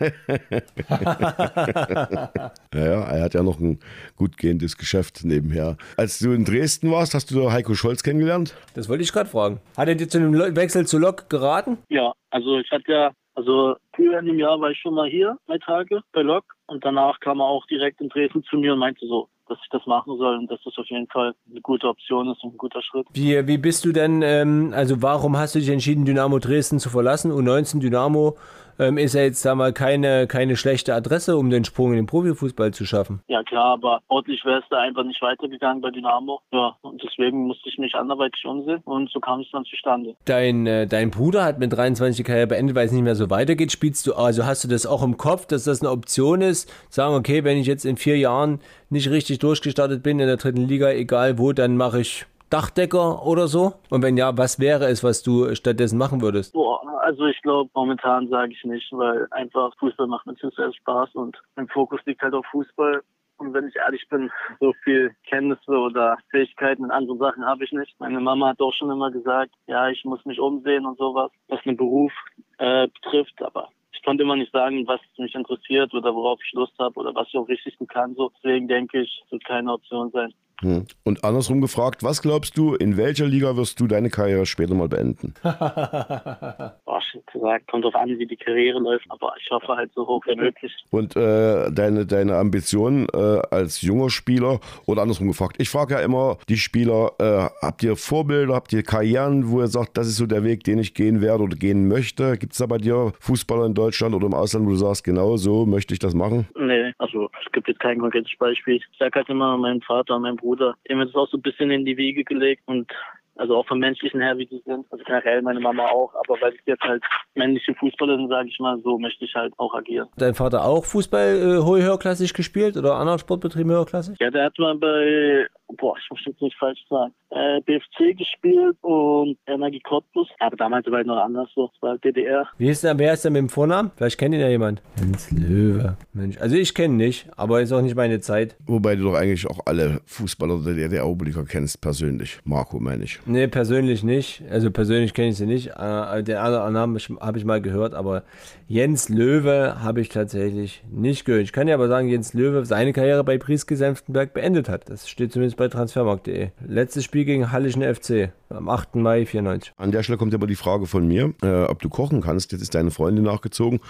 [2.74, 3.78] ja, er hat ja noch ein
[4.16, 5.76] gut gehendes Geschäft nebenher.
[5.96, 8.56] Als du in Dresden warst, hast du da Heiko Scholz kennengelernt?
[8.74, 9.60] Das wollte ich gerade fragen.
[9.76, 11.78] Hat er dir zu einem Wechsel zu Lok geraten?
[11.88, 15.36] Ja, also ich hatte ja, also früher in dem Jahr war ich schon mal hier,
[15.46, 18.80] drei Tage bei Lok und danach kam er auch direkt in Dresden zu mir und
[18.80, 21.88] meinte so, dass ich das machen soll und dass das auf jeden Fall eine gute
[21.88, 23.06] Option ist und ein guter Schritt.
[23.12, 26.90] Wie, wie bist du denn, ähm, also warum hast du dich entschieden, Dynamo Dresden zu
[26.90, 27.32] verlassen?
[27.32, 28.36] U19 Dynamo
[28.78, 32.06] ähm, ist ja jetzt da mal keine, keine schlechte Adresse, um den Sprung in den
[32.06, 33.20] Profifußball zu schaffen.
[33.28, 36.40] Ja klar, aber ordentlich wäre es da einfach nicht weitergegangen bei Dynamo.
[36.52, 40.14] Ja, und deswegen musste ich mich anderweitig umsehen und so kam es dann zustande.
[40.24, 43.30] Dein, äh, dein Bruder hat mit 23 die Karriere beendet, weil es nicht mehr so
[43.30, 43.72] weitergeht.
[43.72, 46.72] Spielst du, also hast du das auch im Kopf, dass das eine Option ist?
[46.90, 50.68] Sagen, okay, wenn ich jetzt in vier Jahren nicht richtig durchgestartet bin in der dritten
[50.68, 53.74] Liga, egal wo, dann mache ich Dachdecker oder so?
[53.90, 56.52] Und wenn ja, was wäre es, was du stattdessen machen würdest?
[56.52, 61.14] Boah, also ich glaube, momentan sage ich nicht, weil einfach Fußball macht mir sehr Spaß
[61.14, 63.02] und mein Fokus liegt halt auf Fußball.
[63.38, 67.72] Und wenn ich ehrlich bin, so viel Kenntnisse oder Fähigkeiten in anderen Sachen habe ich
[67.72, 67.98] nicht.
[67.98, 71.60] Meine Mama hat auch schon immer gesagt, ja, ich muss mich umsehen und sowas, was
[71.62, 72.12] den Beruf
[72.58, 73.42] äh, betrifft.
[73.42, 77.14] Aber ich konnte immer nicht sagen, was mich interessiert oder worauf ich Lust habe oder
[77.14, 78.14] was ich auch richtig kann.
[78.14, 80.32] So, deswegen denke ich, es wird keine Option sein.
[80.62, 80.86] Hm.
[81.04, 84.88] Und andersrum gefragt, was glaubst du, in welcher Liga wirst du deine Karriere später mal
[84.88, 85.34] beenden?
[85.42, 90.22] Boah, gesagt, kommt drauf an, wie die Karriere läuft, aber ich hoffe halt so hoch
[90.26, 90.72] wie möglich.
[90.90, 96.00] Und äh, deine, deine Ambition äh, als junger Spieler oder andersrum gefragt, ich frage ja
[96.00, 100.16] immer die Spieler, äh, habt ihr Vorbilder, habt ihr Karrieren, wo ihr sagt, das ist
[100.16, 102.38] so der Weg, den ich gehen werde oder gehen möchte?
[102.38, 105.36] Gibt es da bei dir Fußballer in Deutschland oder im Ausland, wo du sagst, genau
[105.36, 106.46] so möchte ich das machen?
[106.56, 108.76] Nee, also es gibt jetzt kein konkretes Beispiel.
[108.76, 111.38] Ich sage halt immer, mein Vater und mein Bruder Bruder, dem hat es auch so
[111.38, 112.92] ein bisschen in die Wiege gelegt und
[113.36, 114.86] also auch vom menschlichen her, wie die sind.
[114.90, 117.02] Also generell meine Mama auch, aber weil ich jetzt halt
[117.34, 120.08] männliche Fußballer sind, sage ich mal, so möchte ich halt auch agieren.
[120.16, 124.16] Dein Vater auch Fußball äh, höherklassig gespielt oder anderen Sportbetrieben höherklassig?
[124.20, 128.76] Ja, der hat mal bei, boah, ich muss jetzt nicht falsch sagen, äh, BFC gespielt
[128.82, 130.28] und Energie Cottbus.
[130.40, 132.46] Aber damals war es noch anders so, es war DDR.
[132.58, 133.90] Wie ist denn, wer ist denn mit dem Vornamen?
[133.96, 134.82] Vielleicht kennt ihn ja jemand.
[134.98, 135.96] Jens Löwe.
[136.12, 138.56] Mensch, also ich kenne nicht, aber ist auch nicht meine Zeit.
[138.66, 142.38] Wobei du doch eigentlich auch alle Fußballer der DDR-Oberliga kennst, persönlich.
[142.44, 143.21] Marco, meine ich.
[143.24, 144.42] Nee, persönlich nicht.
[144.50, 145.68] Also persönlich kenne ich sie nicht.
[145.76, 148.24] Äh, den anderen Namen habe ich mal gehört, aber
[148.66, 151.44] Jens Löwe habe ich tatsächlich nicht gehört.
[151.44, 154.88] Ich kann ja aber sagen, Jens Löwe seine Karriere bei Prieske Senftenberg beendet hat.
[154.90, 156.50] Das steht zumindest bei transfermarkt.de.
[156.66, 158.96] Letztes Spiel gegen Hallischen FC am 8.
[158.96, 159.72] Mai 94.
[159.76, 162.52] An der Stelle kommt aber die Frage von mir, äh, ob du kochen kannst.
[162.52, 163.80] Jetzt ist deine Freundin nachgezogen,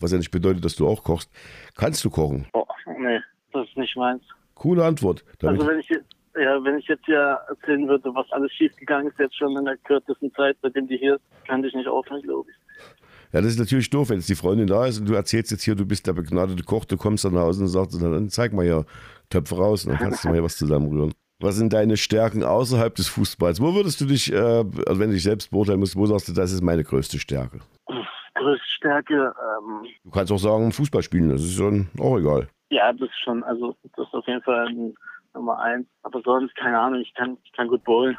[0.00, 1.30] was ja nicht bedeutet, dass du auch kochst.
[1.76, 2.46] Kannst du kochen?
[2.54, 2.64] Oh,
[2.98, 3.20] nee,
[3.52, 4.22] das ist nicht meins.
[4.54, 5.24] Coole Antwort.
[5.38, 5.88] Damit also wenn ich
[6.34, 9.76] ja, wenn ich jetzt ja erzählen würde, was alles schiefgegangen ist, jetzt schon in der
[9.78, 12.56] kürzesten Zeit, seitdem die hier ist, kann ich nicht aufhören, glaube ich.
[13.32, 15.62] Ja, das ist natürlich doof, wenn jetzt die Freundin da ist und du erzählst jetzt
[15.62, 18.52] hier, du bist der begnadete Koch, du kommst dann nach Hause und sagst, dann zeig
[18.52, 18.84] mal hier
[19.28, 21.12] Töpfe raus, dann kannst du mal hier was zusammenrühren.
[21.38, 23.60] Was sind deine Stärken außerhalb des Fußballs?
[23.62, 26.32] Wo würdest du dich, äh, also wenn du dich selbst beurteilen musst, wo sagst du,
[26.32, 27.60] das ist meine größte Stärke?
[28.34, 32.48] Größte Stärke, ähm, Du kannst auch sagen, Fußball spielen, das ist schon auch egal.
[32.70, 34.94] ja, das ist schon, also das ist auf jeden Fall ein
[35.34, 35.86] Nummer eins.
[36.02, 38.16] Aber sonst, keine Ahnung, ich kann, ich kann gut bowlen.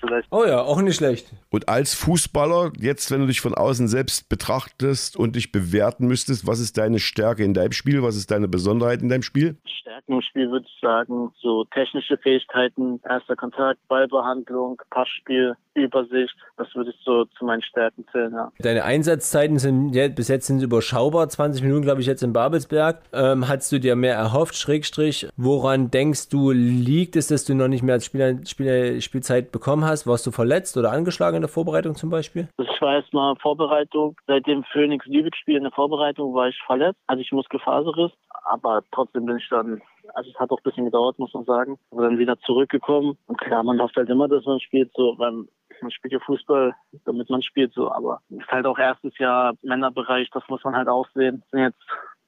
[0.00, 1.30] Vielleicht Oh ja, auch nicht schlecht.
[1.50, 6.46] Und als Fußballer, jetzt, wenn du dich von außen selbst betrachtest und dich bewerten müsstest,
[6.46, 8.02] was ist deine Stärke in deinem Spiel?
[8.02, 9.56] Was ist deine Besonderheit in deinem Spiel?
[9.66, 16.74] Stärken im Spiel würde ich sagen, so technische Fähigkeiten, erster Kontakt, Ballbehandlung, Passspiel, Übersicht, das
[16.74, 18.52] würde ich so zu meinen Stärken zählen, ja.
[18.58, 23.02] Deine Einsatzzeiten sind ja, bis jetzt sind überschaubar, 20 Minuten, glaube ich, jetzt in Babelsberg.
[23.12, 25.28] Ähm, hast du dir mehr erhofft, Schrägstrich?
[25.36, 29.84] Woran denkst du, liegt es, dass du noch nicht mehr als Spieler, Spieler Spielzeit bekommen
[29.84, 29.89] hast?
[30.06, 32.48] Warst du verletzt oder angeschlagen in der Vorbereitung zum Beispiel?
[32.56, 36.58] Also ich war erstmal Vorbereitung, seit dem Phoenix Lübeck Spiel in der Vorbereitung war ich
[36.64, 38.12] verletzt, hatte ich Muskelfaserriss,
[38.44, 39.82] aber trotzdem bin ich dann,
[40.14, 43.18] also es hat auch ein bisschen gedauert, muss man sagen, aber dann wieder zurückgekommen.
[43.26, 45.32] Und klar, man hofft halt immer, dass man spielt, so, weil
[45.82, 46.74] man spielt ja Fußball,
[47.04, 50.76] damit man spielt, so, aber es ist halt auch erstes Jahr Männerbereich, das muss man
[50.76, 51.42] halt auch sehen.
[51.52, 51.78] Jetzt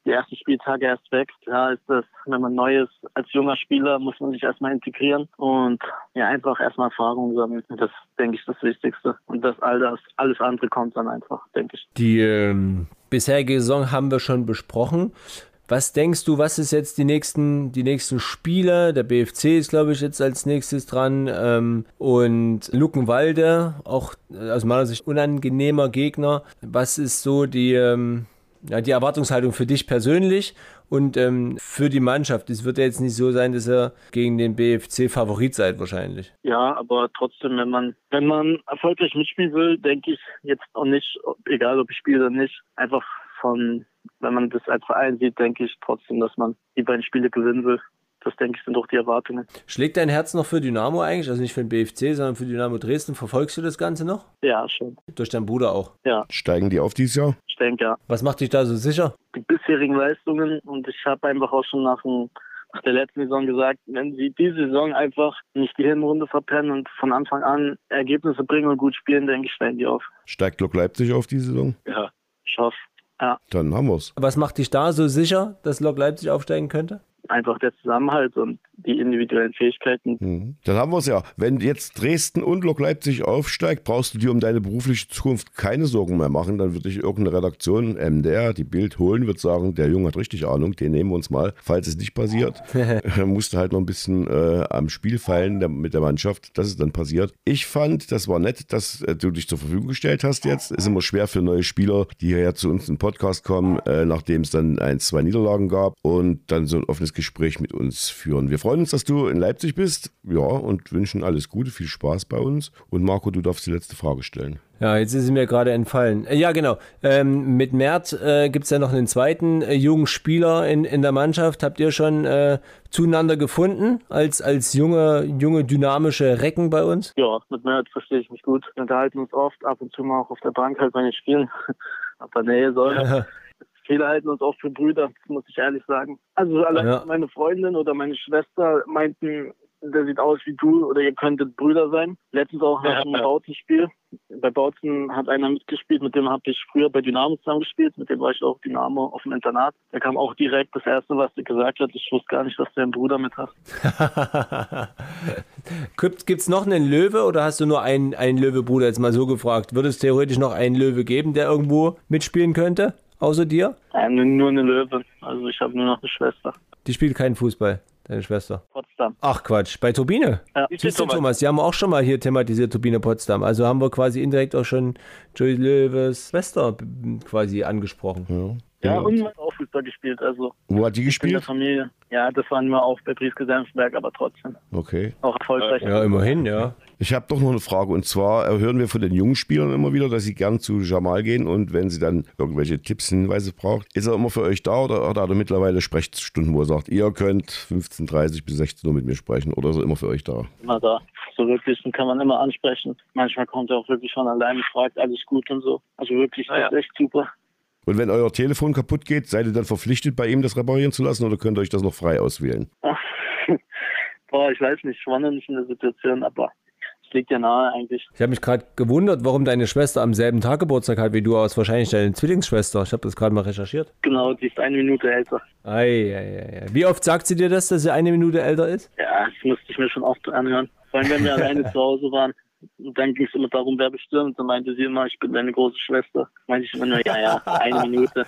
[0.05, 1.31] die ersten Spieltage erst weg.
[1.45, 5.29] Klar ist das, wenn man neu ist, als junger Spieler muss man sich erstmal integrieren
[5.37, 5.81] und
[6.15, 7.63] ja, einfach erstmal Erfahrung sammeln.
[7.69, 9.17] Das denke ich das Wichtigste.
[9.27, 11.87] Und das all das, alles andere kommt dann einfach, denke ich.
[11.97, 15.13] Die ähm, bisherige Saison haben wir schon besprochen.
[15.69, 18.93] Was denkst du, was ist jetzt die nächsten, die nächsten Spiele?
[18.93, 21.31] Der BFC ist, glaube ich, jetzt als nächstes dran.
[21.33, 26.43] Ähm, und Luckenwalde, auch äh, aus meiner Sicht unangenehmer Gegner.
[26.61, 28.27] Was ist so die, ähm,
[28.69, 30.55] ja, die Erwartungshaltung für dich persönlich
[30.89, 32.51] und ähm, für die Mannschaft?
[32.51, 36.33] Es wird ja jetzt nicht so sein, dass ihr gegen den BFC Favorit seid wahrscheinlich.
[36.43, 41.19] Ja, aber trotzdem, wenn man, wenn man erfolgreich mitspielen will, denke ich jetzt auch nicht,
[41.47, 43.05] egal ob ich spiele oder nicht, einfach
[43.41, 43.85] von,
[44.21, 47.65] wenn man das als Verein sieht, denke ich trotzdem, dass man die beiden Spiele gewinnen
[47.65, 47.81] will.
[48.25, 49.47] Das denke ich sind auch die Erwartungen.
[49.67, 51.29] Schlägt dein Herz noch für Dynamo eigentlich?
[51.29, 53.15] Also nicht für den BFC, sondern für Dynamo Dresden.
[53.15, 54.27] Verfolgst du das Ganze noch?
[54.43, 54.97] Ja, schon.
[55.15, 55.93] Durch deinen Bruder auch.
[56.05, 57.37] Ja, Steigen die auf dieses Jahr?
[57.47, 57.97] ich denke ja.
[58.09, 59.15] Was macht dich da so sicher?
[59.37, 62.31] Die bisherigen Leistungen und ich habe einfach auch schon nach, dem,
[62.75, 66.89] nach der letzten Saison gesagt, wenn sie diese Saison einfach nicht die Hinrunde verpennen und
[66.99, 70.03] von Anfang an Ergebnisse bringen und gut spielen, denke ich, steigen die auf.
[70.27, 71.75] Steigt Lok Leipzig auf die Saison?
[71.87, 72.11] Ja,
[72.45, 72.77] ich hoffe.
[73.21, 74.13] Ja, Dann haben wir's.
[74.17, 77.01] Was macht dich da so sicher, dass Lok Leipzig aufsteigen könnte?
[77.33, 80.17] Einfach der Zusammenhalt und die individuellen Fähigkeiten.
[80.21, 80.57] Mhm.
[80.65, 81.23] Dann haben wir es ja.
[81.37, 85.87] Wenn jetzt Dresden und Lok Leipzig aufsteigt, brauchst du dir um deine berufliche Zukunft keine
[85.87, 86.59] Sorgen mehr machen.
[86.59, 90.47] Dann wird dich irgendeine Redaktion, MDR, die Bild holen, wird sagen, der Junge hat richtig
[90.47, 91.55] Ahnung, den nehmen wir uns mal.
[91.63, 92.63] Falls es nicht passiert,
[93.25, 96.57] musst du halt noch ein bisschen äh, am Spiel feilen der, mit der Mannschaft.
[96.59, 97.33] Das ist dann passiert.
[97.45, 100.73] Ich fand, das war nett, dass äh, du dich zur Verfügung gestellt hast jetzt.
[100.73, 104.05] Ist immer schwer für neue Spieler, die hierher zu uns in den Podcast kommen, äh,
[104.05, 108.09] nachdem es dann ein, zwei Niederlagen gab und dann so ein offenes Gespräch mit uns
[108.09, 108.51] führen.
[108.51, 110.13] Wir freuen uns, dass du in Leipzig bist.
[110.25, 112.73] Ja, und wünschen alles Gute, viel Spaß bei uns.
[112.91, 114.59] Und Marco, du darfst die letzte Frage stellen.
[114.81, 116.27] Ja, jetzt ist sie mir gerade entfallen.
[116.27, 116.77] Äh, ja, genau.
[117.05, 121.03] Ähm, mit Mert äh, gibt es ja noch einen zweiten äh, jungen Spieler in, in
[121.03, 121.63] der Mannschaft.
[121.63, 122.59] Habt ihr schon äh,
[122.91, 127.13] zueinander gefunden als, als junge, junge, dynamische Recken bei uns?
[127.17, 128.65] Ja, mit Mert verstehe ich mich gut.
[128.75, 131.13] Wir unterhalten uns oft, ab und zu mal auch auf der Bank halt bei den
[131.13, 131.49] Spielen.
[132.19, 133.25] Aber nee, soll.
[133.87, 136.19] Viele halten uns auch für Brüder, muss ich ehrlich sagen.
[136.35, 137.05] Also allein Ja.
[137.07, 139.53] meine Freundin oder meine Schwester meinten,
[139.85, 142.17] der sieht aus wie du oder ihr könntet Brüder sein.
[142.31, 143.89] Letztens auch nach einem Bautzen-Spiel.
[144.41, 147.97] Bei Bautzen hat einer mitgespielt, mit dem habe ich früher bei Dynamo zusammengespielt.
[147.99, 149.75] Mit dem war ich auch Dynamo auf dem Internat.
[149.93, 151.91] Der kam auch direkt das Erste, was er gesagt hat.
[151.95, 153.51] Ich wusste gar nicht, dass der einen Bruder mit hat.
[155.97, 159.27] Gibt es noch einen Löwe oder hast du nur einen, einen Löwe-Bruder jetzt mal so
[159.27, 159.75] gefragt?
[159.75, 163.77] Würde es theoretisch noch einen Löwe geben, der irgendwo mitspielen könnte, außer dir?
[163.95, 165.05] Ähm, nur eine Löwe.
[165.21, 166.53] Also ich habe nur noch eine Schwester.
[166.87, 168.65] Die spielt keinen Fußball, deine Schwester.
[168.73, 169.17] Potsdam.
[169.21, 170.41] Ach Quatsch, bei Turbine.
[170.55, 170.67] Ja.
[170.77, 173.43] Siehst du, Thomas, die haben auch schon mal hier thematisiert, Turbine Potsdam.
[173.43, 174.95] Also haben wir quasi indirekt auch schon
[175.37, 176.77] Joey Löwes Schwester
[177.25, 178.27] quasi angesprochen.
[178.29, 180.21] Ja, und man hat auch Fußball gespielt.
[180.21, 181.45] Also Wo hat die in der gespielt?
[181.45, 181.91] Familie.
[182.11, 184.57] Ja, das waren wir auch bei Brieske Senfberg, aber trotzdem.
[184.73, 185.15] Okay.
[185.23, 185.83] Auch erfolgreich.
[185.83, 186.75] Ja, immerhin, ja.
[186.99, 187.93] Ich habe doch noch eine Frage.
[187.93, 190.81] Und zwar äh, hören wir von den jungen Spielern immer wieder, dass sie gern zu
[190.81, 194.63] Jamal gehen und wenn sie dann irgendwelche Tipps, Hinweise braucht, ist er immer für euch
[194.63, 198.95] da oder hat er mittlerweile Sprechstunden, wo er sagt, ihr könnt 15.30 bis 16 Uhr
[198.95, 200.45] mit mir sprechen oder ist er immer für euch da?
[200.63, 201.01] Immer da.
[201.37, 202.97] So wirklich, den kann man immer ansprechen.
[203.15, 205.81] Manchmal kommt er auch wirklich von alleine, fragt alles gut und so.
[205.97, 207.29] Also wirklich, das ist echt super.
[207.85, 211.03] Und wenn euer Telefon kaputt geht, seid ihr dann verpflichtet, bei ihm das reparieren zu
[211.03, 212.71] lassen oder könnt ihr euch das noch frei auswählen?
[214.31, 216.53] Boah, ich weiß nicht, ich war noch nicht in der Situation, aber
[217.03, 218.07] ich liegt ja nahe eigentlich.
[218.15, 221.37] Ich habe mich gerade gewundert, warum deine Schwester am selben Tag Geburtstag hat wie du,
[221.37, 222.83] aus wahrscheinlich deine Zwillingsschwester.
[222.85, 223.93] Ich habe das gerade mal recherchiert.
[224.03, 225.43] Genau, die ist eine Minute älter.
[225.65, 226.67] Ei, ei, ei.
[226.73, 228.91] Wie oft sagt sie dir das, dass sie eine Minute älter ist?
[228.97, 230.71] Ja, das musste ich mir schon oft anhören.
[230.91, 232.33] Vor allem, wenn wir alleine zu Hause waren.
[232.79, 234.39] Und dann ging es immer darum, wer bestimmt.
[234.39, 236.29] Dann meinte sie immer, ich bin deine große Schwester.
[236.47, 238.25] Meinte ich immer nur, ja, ja, eine Minute.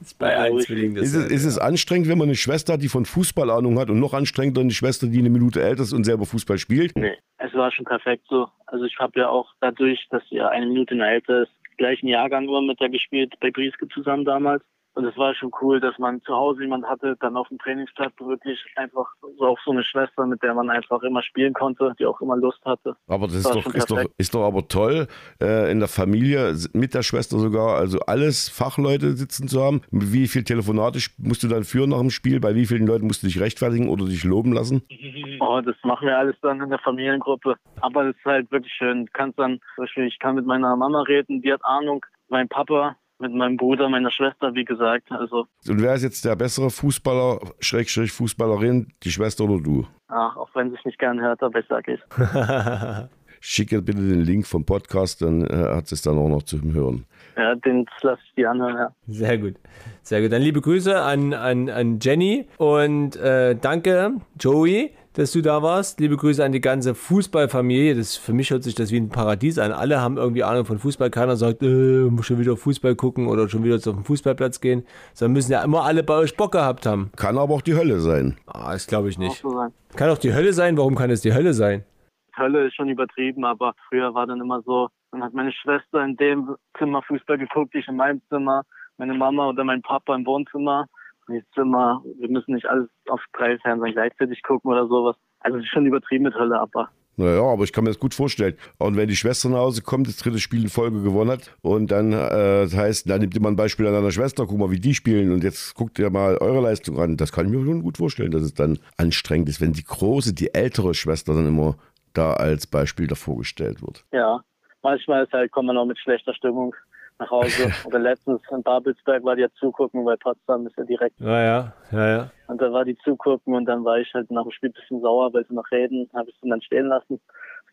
[0.00, 0.50] Ist bei.
[0.60, 3.78] Zwillingen Ist es, ist es anstrengend, wenn man eine Schwester hat, die von Fußball Ahnung
[3.78, 6.94] hat und noch anstrengender eine Schwester, die eine Minute älter ist und selber Fußball spielt?
[6.96, 8.48] Nee, es war schon perfekt so.
[8.66, 12.44] Also ich habe ja auch dadurch, dass sie ja eine Minute älter ist, gleichen Jahrgang
[12.44, 14.62] immer mit der gespielt bei Brieske zusammen damals.
[14.96, 18.14] Und es war schon cool, dass man zu Hause jemand hatte, dann auf dem Trainingsplatz
[18.18, 19.06] wirklich einfach
[19.38, 22.34] so auch so eine Schwester, mit der man einfach immer spielen konnte, die auch immer
[22.34, 22.96] Lust hatte.
[23.06, 25.06] Aber das ist War doch, ist, doch, ist doch aber toll,
[25.38, 29.82] äh, in der Familie mit der Schwester sogar, also alles Fachleute sitzen zu haben.
[29.90, 32.40] Wie viel Telefonate musst du dann führen nach dem Spiel?
[32.40, 34.82] Bei wie vielen Leuten musst du dich rechtfertigen oder dich loben lassen?
[35.38, 37.56] Oh, das machen wir alles dann in der Familiengruppe.
[37.80, 39.04] Aber es ist halt wirklich schön.
[39.04, 42.48] Du kannst dann, zum Beispiel, ich kann mit meiner Mama reden, die hat Ahnung, mein
[42.48, 45.10] Papa, mit meinem Bruder, meiner Schwester, wie gesagt.
[45.10, 49.86] Also, Und wer ist jetzt der bessere Fußballer, Schrägstrich Fußballerin, die Schwester oder du?
[50.08, 53.08] ach, auch wenn sie es nicht gern hört, aber ich sage es.
[53.40, 57.04] Schicke bitte den Link vom Podcast, dann äh, hat es dann auch noch zum Hören.
[57.36, 58.92] Ja, den lasse ich dir anhören, ja.
[59.06, 59.54] Sehr gut.
[60.02, 60.32] Sehr gut.
[60.32, 65.98] Dann liebe Grüße an, an, an Jenny und äh, danke, Joey, dass du da warst.
[65.98, 67.94] Liebe Grüße an die ganze Fußballfamilie.
[67.94, 69.72] Das, für mich hört sich das wie ein Paradies an.
[69.72, 71.10] Alle haben irgendwie Ahnung von Fußball.
[71.10, 74.84] Keiner sagt, äh, muss schon wieder Fußball gucken oder schon wieder auf den Fußballplatz gehen.
[75.14, 77.10] Sondern müssen ja immer alle bei euch Bock gehabt haben.
[77.16, 78.36] Kann aber auch die Hölle sein.
[78.46, 79.42] Ah, das glaube ich nicht.
[79.96, 80.76] Kann auch die Hölle sein.
[80.76, 81.84] Warum kann es die Hölle sein?
[82.36, 86.18] Hölle ist schon übertrieben, aber früher war dann immer so, dann hat meine Schwester in
[86.18, 88.62] dem Zimmer Fußball geguckt, ich in meinem Zimmer,
[88.98, 90.86] meine Mama oder mein Papa im Wohnzimmer.
[91.28, 95.16] Jetzt Zimmer, wir müssen nicht alles auf drei Fernsehen gleichzeitig gucken oder sowas.
[95.40, 98.14] Also es ist schon übertrieben mit Hölle, aber Naja, aber ich kann mir das gut
[98.14, 98.56] vorstellen.
[98.78, 101.90] Und wenn die Schwester nach Hause kommt, das dritte Spiel in Folge gewonnen hat und
[101.90, 104.70] dann äh, das heißt, dann nimmt ihr mal ein Beispiel an deiner Schwester, guck mal,
[104.70, 107.16] wie die spielen und jetzt guckt ihr mal eure Leistung an.
[107.16, 110.34] Das kann ich mir schon gut vorstellen, dass es dann anstrengend ist, wenn die große,
[110.34, 111.76] die ältere Schwester dann immer
[112.12, 114.04] da als Beispiel davor gestellt wird.
[114.12, 114.40] ja,
[114.82, 116.74] manchmal ist halt, kommt man auch mit schlechter Stimmung
[117.18, 117.70] nach Hause.
[117.84, 121.20] oder letztens in Babelsberg war die ja zugucken, weil Potsdam ist ja direkt.
[121.20, 122.30] Naja, ja, ja.
[122.48, 125.00] Und da war die zugucken und dann war ich halt nach dem Spiel ein bisschen
[125.00, 127.20] sauer, weil sie noch reden, habe ich sie dann stehen lassen.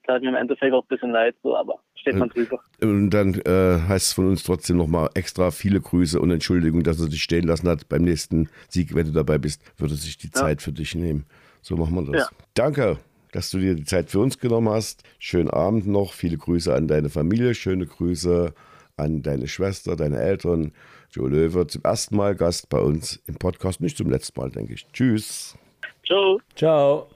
[0.05, 2.59] Tat mir im Endeffekt auch ein bisschen leid, so, aber steht man drüber.
[2.81, 6.99] Und dann äh, heißt es von uns trotzdem nochmal extra viele Grüße und Entschuldigung, dass
[6.99, 7.87] er dich stehen lassen hat.
[7.87, 11.25] Beim nächsten Sieg, wenn du dabei bist, würde sich die Zeit für dich nehmen.
[11.61, 12.29] So machen wir das.
[12.29, 12.37] Ja.
[12.53, 12.97] Danke,
[13.31, 15.03] dass du dir die Zeit für uns genommen hast.
[15.19, 16.11] Schönen Abend noch.
[16.11, 17.55] Viele Grüße an deine Familie.
[17.55, 18.53] Schöne Grüße
[18.97, 20.71] an deine Schwester, deine Eltern.
[21.11, 23.81] Joe Löwe zum ersten Mal Gast bei uns im Podcast.
[23.81, 24.87] Nicht zum letzten Mal, denke ich.
[24.93, 25.55] Tschüss.
[26.05, 26.39] Ciao.
[26.55, 27.07] Ciao.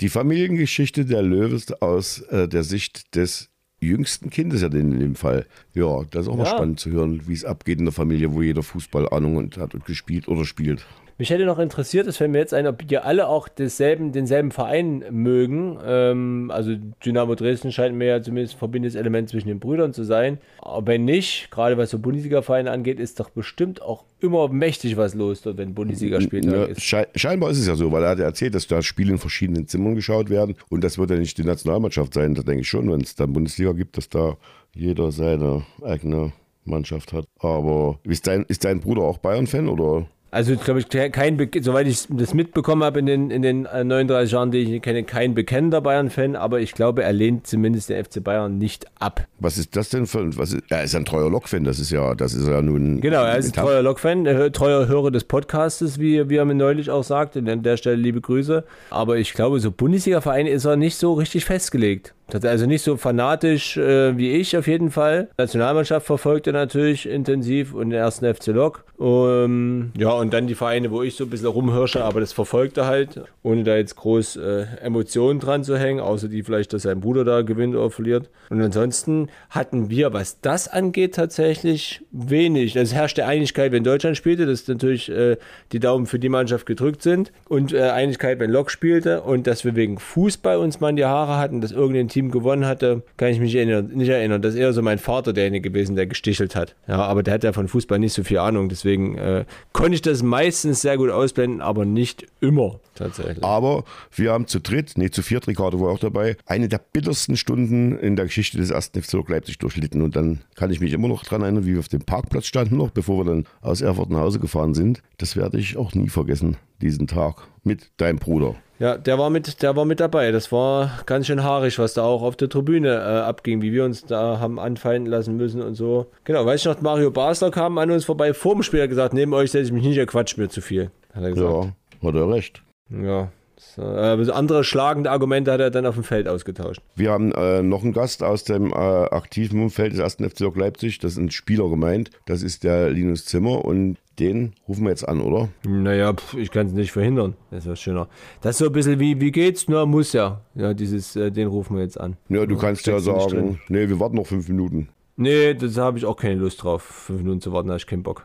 [0.00, 3.50] Die Familiengeschichte der Löwes aus äh, der Sicht des
[3.80, 5.46] jüngsten Kindes ja in dem Fall.
[5.74, 6.50] Ja, das ist auch mal Ja.
[6.50, 9.74] spannend zu hören, wie es abgeht in der Familie, wo jeder Fußball Ahnung und hat
[9.74, 10.84] und gespielt oder spielt.
[11.16, 14.50] Mich hätte noch interessiert, es fällt mir jetzt ein, ob ihr alle auch desselben, denselben
[14.50, 15.78] Verein mögen.
[15.86, 16.74] Ähm, also
[17.04, 20.38] Dynamo Dresden scheint mir ja zumindest ein verbindendes Element zwischen den Brüdern zu sein.
[20.58, 25.14] Aber wenn nicht, gerade was so Bundesliga-Vereine angeht, ist doch bestimmt auch immer mächtig was
[25.14, 26.82] los dort, wenn Bundesliga-Spieltag Ja, ist.
[26.82, 29.18] schei scheinbar ist es ja so, weil er hat ja erzählt, dass da Spiele in
[29.18, 32.34] verschiedenen Zimmern geschaut werden und das wird ja nicht die Nationalmannschaft sein.
[32.34, 34.36] Da denke ich schon, wenn es dann Bundesliga gibt, dass da
[34.74, 36.32] jeder seine eigene
[36.64, 37.26] Mannschaft hat.
[37.38, 40.06] Aber ist dein, ist dein Bruder auch Bayern-Fan oder?
[40.34, 43.84] Also, glaube ich, kein, Be- soweit ich das mitbekommen habe in den, in den äh,
[43.84, 48.04] 39 Jahren, die ich kenne, kein bekennender Bayern-Fan, aber ich glaube, er lehnt zumindest den
[48.04, 49.26] FC Bayern nicht ab.
[49.38, 52.16] Was ist das denn für was ist, Er ist ein treuer Lok-Fan, das ist ja,
[52.16, 53.00] das ist ja nun.
[53.00, 56.54] Genau, er ist ein treuer Lok-Fan, äh, treuer Hörer des Podcastes, wie, wie er mir
[56.56, 57.38] neulich auch sagte.
[57.38, 58.64] An der Stelle liebe Grüße.
[58.90, 62.12] Aber ich glaube, so Bundesliga-Verein ist er nicht so richtig festgelegt.
[62.32, 65.28] Also nicht so fanatisch äh, wie ich auf jeden Fall.
[65.36, 68.84] Nationalmannschaft verfolgt er natürlich intensiv und den ersten FC Lok.
[69.00, 72.78] Ähm, ja, und dann die Vereine, wo ich so ein bisschen rumhirsche, aber das verfolgt
[72.78, 76.82] er halt, ohne da jetzt groß äh, Emotionen dran zu hängen, außer die vielleicht, dass
[76.82, 78.30] sein Bruder da gewinnt oder verliert.
[78.50, 82.76] Und ansonsten hatten wir, was das angeht, tatsächlich wenig.
[82.76, 85.36] Es herrschte Einigkeit, wenn Deutschland spielte, dass natürlich äh,
[85.72, 89.64] die Daumen für die Mannschaft gedrückt sind und äh, Einigkeit, wenn Lok spielte und dass
[89.64, 93.30] wir wegen Fußball uns mal in die Haare hatten, dass irgendein Team gewonnen hatte, kann
[93.30, 94.40] ich mich erinnern, nicht erinnern.
[94.40, 96.76] Das ist eher so mein Vater derjenige gewesen, der gestichelt hat.
[96.86, 100.02] Ja, aber der hat ja von Fußball nicht so viel Ahnung, deswegen äh, konnte ich
[100.02, 103.42] das meistens sehr gut ausblenden, aber nicht immer tatsächlich.
[103.42, 103.82] Aber
[104.14, 107.98] wir haben zu dritt, nee, zu viert, Ricardo war auch dabei, eine der bittersten Stunden
[107.98, 110.00] in der Geschichte des ersten FC Leipzig durchlitten.
[110.00, 112.76] Und dann kann ich mich immer noch dran erinnern, wie wir auf dem Parkplatz standen
[112.76, 115.02] noch, bevor wir dann aus Erfurt nach Hause gefahren sind.
[115.18, 118.54] Das werde ich auch nie vergessen, diesen Tag mit deinem Bruder.
[118.78, 120.32] Ja, der war mit, der war mit dabei.
[120.32, 123.84] Das war ganz schön haarig, was da auch auf der Tribüne äh, abging, wie wir
[123.84, 126.06] uns da haben anfallen lassen müssen und so.
[126.24, 129.14] Genau, weiß ich noch, Mario Basler kam an uns vorbei vor dem Spiel, hat gesagt,
[129.14, 130.90] neben euch setze ich mich nicht, ihr quatscht mir zu viel.
[131.14, 131.72] Hat er gesagt.
[132.02, 132.62] Ja, hat er recht.
[132.90, 133.30] Ja.
[133.74, 136.80] So, äh, andere schlagende Argumente hat er dann auf dem Feld ausgetauscht.
[136.94, 141.00] Wir haben äh, noch einen Gast aus dem äh, aktiven Umfeld des ersten FC Leipzig.
[141.00, 142.10] Das ist ein Spieler gemeint.
[142.26, 145.48] Das ist der Linus Zimmer und den rufen wir jetzt an, oder?
[145.66, 147.34] Naja, pf, ich kann es nicht verhindern.
[147.50, 148.06] Das ist schöner.
[148.42, 149.66] Das ist so ein bisschen wie, wie geht's?
[149.66, 150.40] Na, muss ja.
[150.54, 152.16] Ja, dieses, äh, den rufen wir jetzt an.
[152.28, 154.88] Ja, du kannst ja du nicht sagen, nee, wir warten noch fünf Minuten.
[155.16, 156.82] Nee, das habe ich auch keine Lust drauf.
[156.82, 158.24] Fünf Minuten zu warten, da habe ich keinen Bock.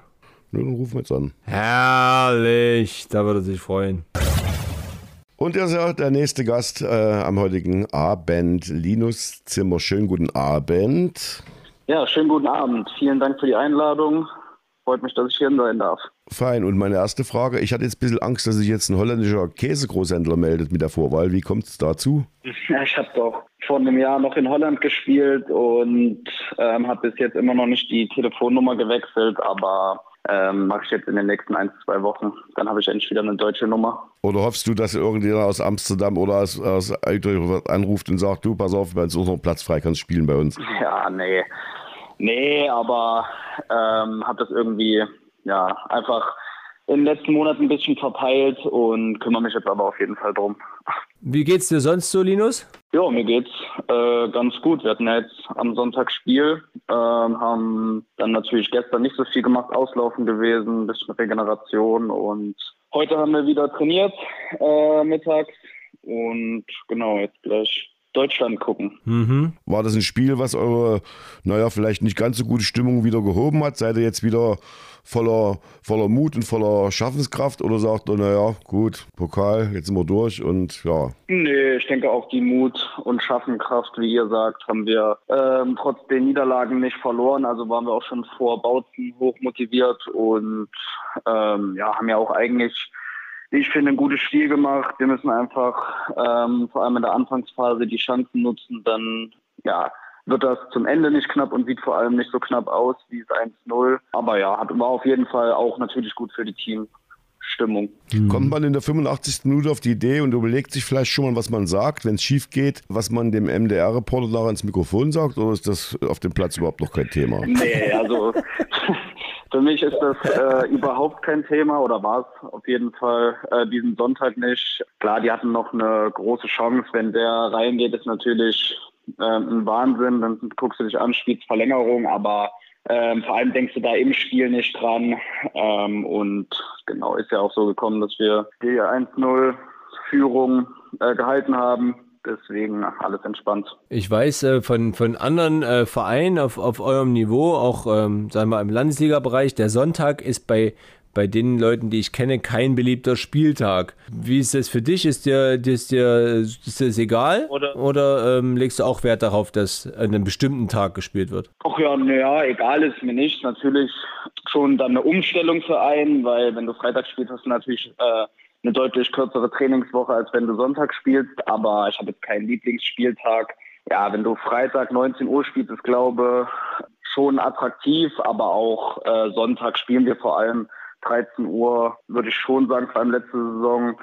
[0.51, 1.33] Ja, dann rufen wir jetzt an.
[1.41, 4.05] Herrlich, da würde er sich freuen.
[5.39, 9.79] Und er ist ja der nächste Gast äh, am heutigen Abend, Linus Zimmer.
[9.79, 11.41] Schönen guten Abend.
[11.87, 12.89] Ja, schönen guten Abend.
[12.99, 14.27] Vielen Dank für die Einladung.
[14.83, 16.01] Freut mich, dass ich hier sein darf.
[16.29, 16.65] Fein.
[16.65, 19.47] Und meine erste Frage, ich hatte jetzt ein bisschen Angst, dass sich jetzt ein holländischer
[19.47, 21.31] Käsegroßhändler meldet mit der Vorwahl.
[21.31, 22.25] Wie kommt es dazu?
[22.67, 26.25] Ja, ich habe doch vor einem Jahr noch in Holland gespielt und
[26.57, 31.07] ähm, habe bis jetzt immer noch nicht die Telefonnummer gewechselt, aber ähm, mache ich jetzt
[31.07, 32.33] in den nächsten ein, zwei Wochen.
[32.55, 34.09] Dann habe ich endlich wieder eine deutsche Nummer.
[34.21, 38.55] Oder hoffst du, dass irgendjemand aus Amsterdam oder aus, aus Utrecht anruft und sagt, du,
[38.55, 40.57] pass auf, bei uns ist noch Platz frei, kannst spielen bei uns?
[40.81, 41.43] Ja, nee.
[42.17, 43.25] Nee, aber
[43.69, 45.03] ähm, habe das irgendwie
[45.45, 46.35] ja einfach
[46.89, 50.33] in den letzten Monaten ein bisschen verpeilt und kümmere mich jetzt aber auf jeden Fall
[50.33, 50.55] drum.
[51.21, 52.65] Wie geht's dir sonst so, Linus?
[52.93, 53.51] Ja, mir geht's
[53.87, 54.83] äh, ganz gut.
[54.83, 59.43] Wir hatten ja jetzt am Sonntag Spiel, ähm, haben dann natürlich gestern nicht so viel
[59.43, 62.55] gemacht, auslaufen gewesen, ein bisschen Regeneration und
[62.91, 64.13] heute haben wir wieder trainiert
[64.59, 65.53] äh, mittags
[66.01, 68.97] und genau jetzt gleich Deutschland gucken.
[69.03, 69.53] Mhm.
[69.67, 71.01] War das ein Spiel, was eure,
[71.43, 73.77] naja, vielleicht nicht ganz so gute Stimmung wieder gehoben hat?
[73.77, 74.57] Seid ihr jetzt wieder
[75.03, 80.05] voller, voller Mut und voller Schaffenskraft oder sagt ihr, naja, gut, Pokal, jetzt sind wir
[80.05, 81.09] durch und ja.
[81.27, 86.05] Nee, ich denke auch die Mut und Schaffenkraft, wie ihr sagt, haben wir ähm, trotz
[86.07, 87.45] den Niederlagen nicht verloren.
[87.45, 90.69] Also waren wir auch schon vor Bautzen hoch motiviert und
[91.25, 92.91] ähm, ja, haben ja auch eigentlich,
[93.51, 94.95] ich finde, ein gutes Spiel gemacht.
[94.97, 99.33] Wir müssen einfach ähm, vor allem in der Anfangsphase die Chancen nutzen, dann
[99.63, 99.91] ja,
[100.29, 103.21] wird das zum Ende nicht knapp und sieht vor allem nicht so knapp aus wie
[103.21, 103.99] es 1-0.
[104.11, 107.89] Aber ja, hat, war auf jeden Fall auch natürlich gut für die Teamstimmung.
[108.29, 109.45] Kommt man in der 85.
[109.45, 112.23] Minute auf die Idee und überlegt sich vielleicht schon mal, was man sagt, wenn es
[112.23, 116.31] schief geht, was man dem MDR-Reporter nachher ins Mikrofon sagt, oder ist das auf dem
[116.31, 117.41] Platz überhaupt noch kein Thema?
[117.45, 118.33] Nee, also
[119.51, 123.67] für mich ist das äh, überhaupt kein Thema oder war es auf jeden Fall äh,
[123.67, 124.83] diesen Sonntag nicht.
[124.99, 126.87] Klar, die hatten noch eine große Chance.
[126.93, 128.77] Wenn der reingeht, ist natürlich
[129.19, 130.21] ähm, ein Wahnsinn.
[130.21, 132.51] Dann guckst du dich an, spielst Verlängerung, aber
[132.87, 135.15] ähm, vor allem denkst du da im Spiel nicht dran.
[135.53, 136.47] Ähm, und
[136.85, 139.55] genau, ist ja auch so gekommen, dass wir die 1-0
[140.09, 140.67] Führung
[140.99, 141.95] äh, gehalten haben.
[142.25, 143.65] Deswegen alles entspannt.
[143.87, 148.49] Ich weiß äh, von, von anderen äh, Vereinen auf, auf eurem Niveau, auch ähm, sagen
[148.49, 150.73] wir im Landesliga-Bereich, der Sonntag ist bei,
[151.13, 153.95] bei den Leuten, die ich kenne, kein beliebter Spieltag.
[154.11, 155.05] Wie ist das für dich?
[155.05, 157.47] Ist dir, ist dir ist das egal?
[157.49, 161.49] Oder- Oder ähm, legst du auch Wert darauf, dass an einem bestimmten Tag gespielt wird?
[161.63, 163.43] Ach ja, naja, egal ist mir nicht.
[163.43, 163.91] Natürlich
[164.49, 168.25] schon dann eine Umstellung für einen, weil wenn du Freitag spielst, hast du natürlich äh,
[168.63, 171.47] eine deutlich kürzere Trainingswoche, als wenn du Sonntag spielst.
[171.47, 173.55] Aber ich habe jetzt keinen Lieblingsspieltag.
[173.89, 176.47] Ja, wenn du Freitag 19 Uhr spielst, ist glaube
[177.13, 180.67] schon attraktiv, aber auch äh, Sonntag spielen wir vor allem
[181.01, 183.99] 13 Uhr, würde ich schon sagen, vor allem letzte Saison.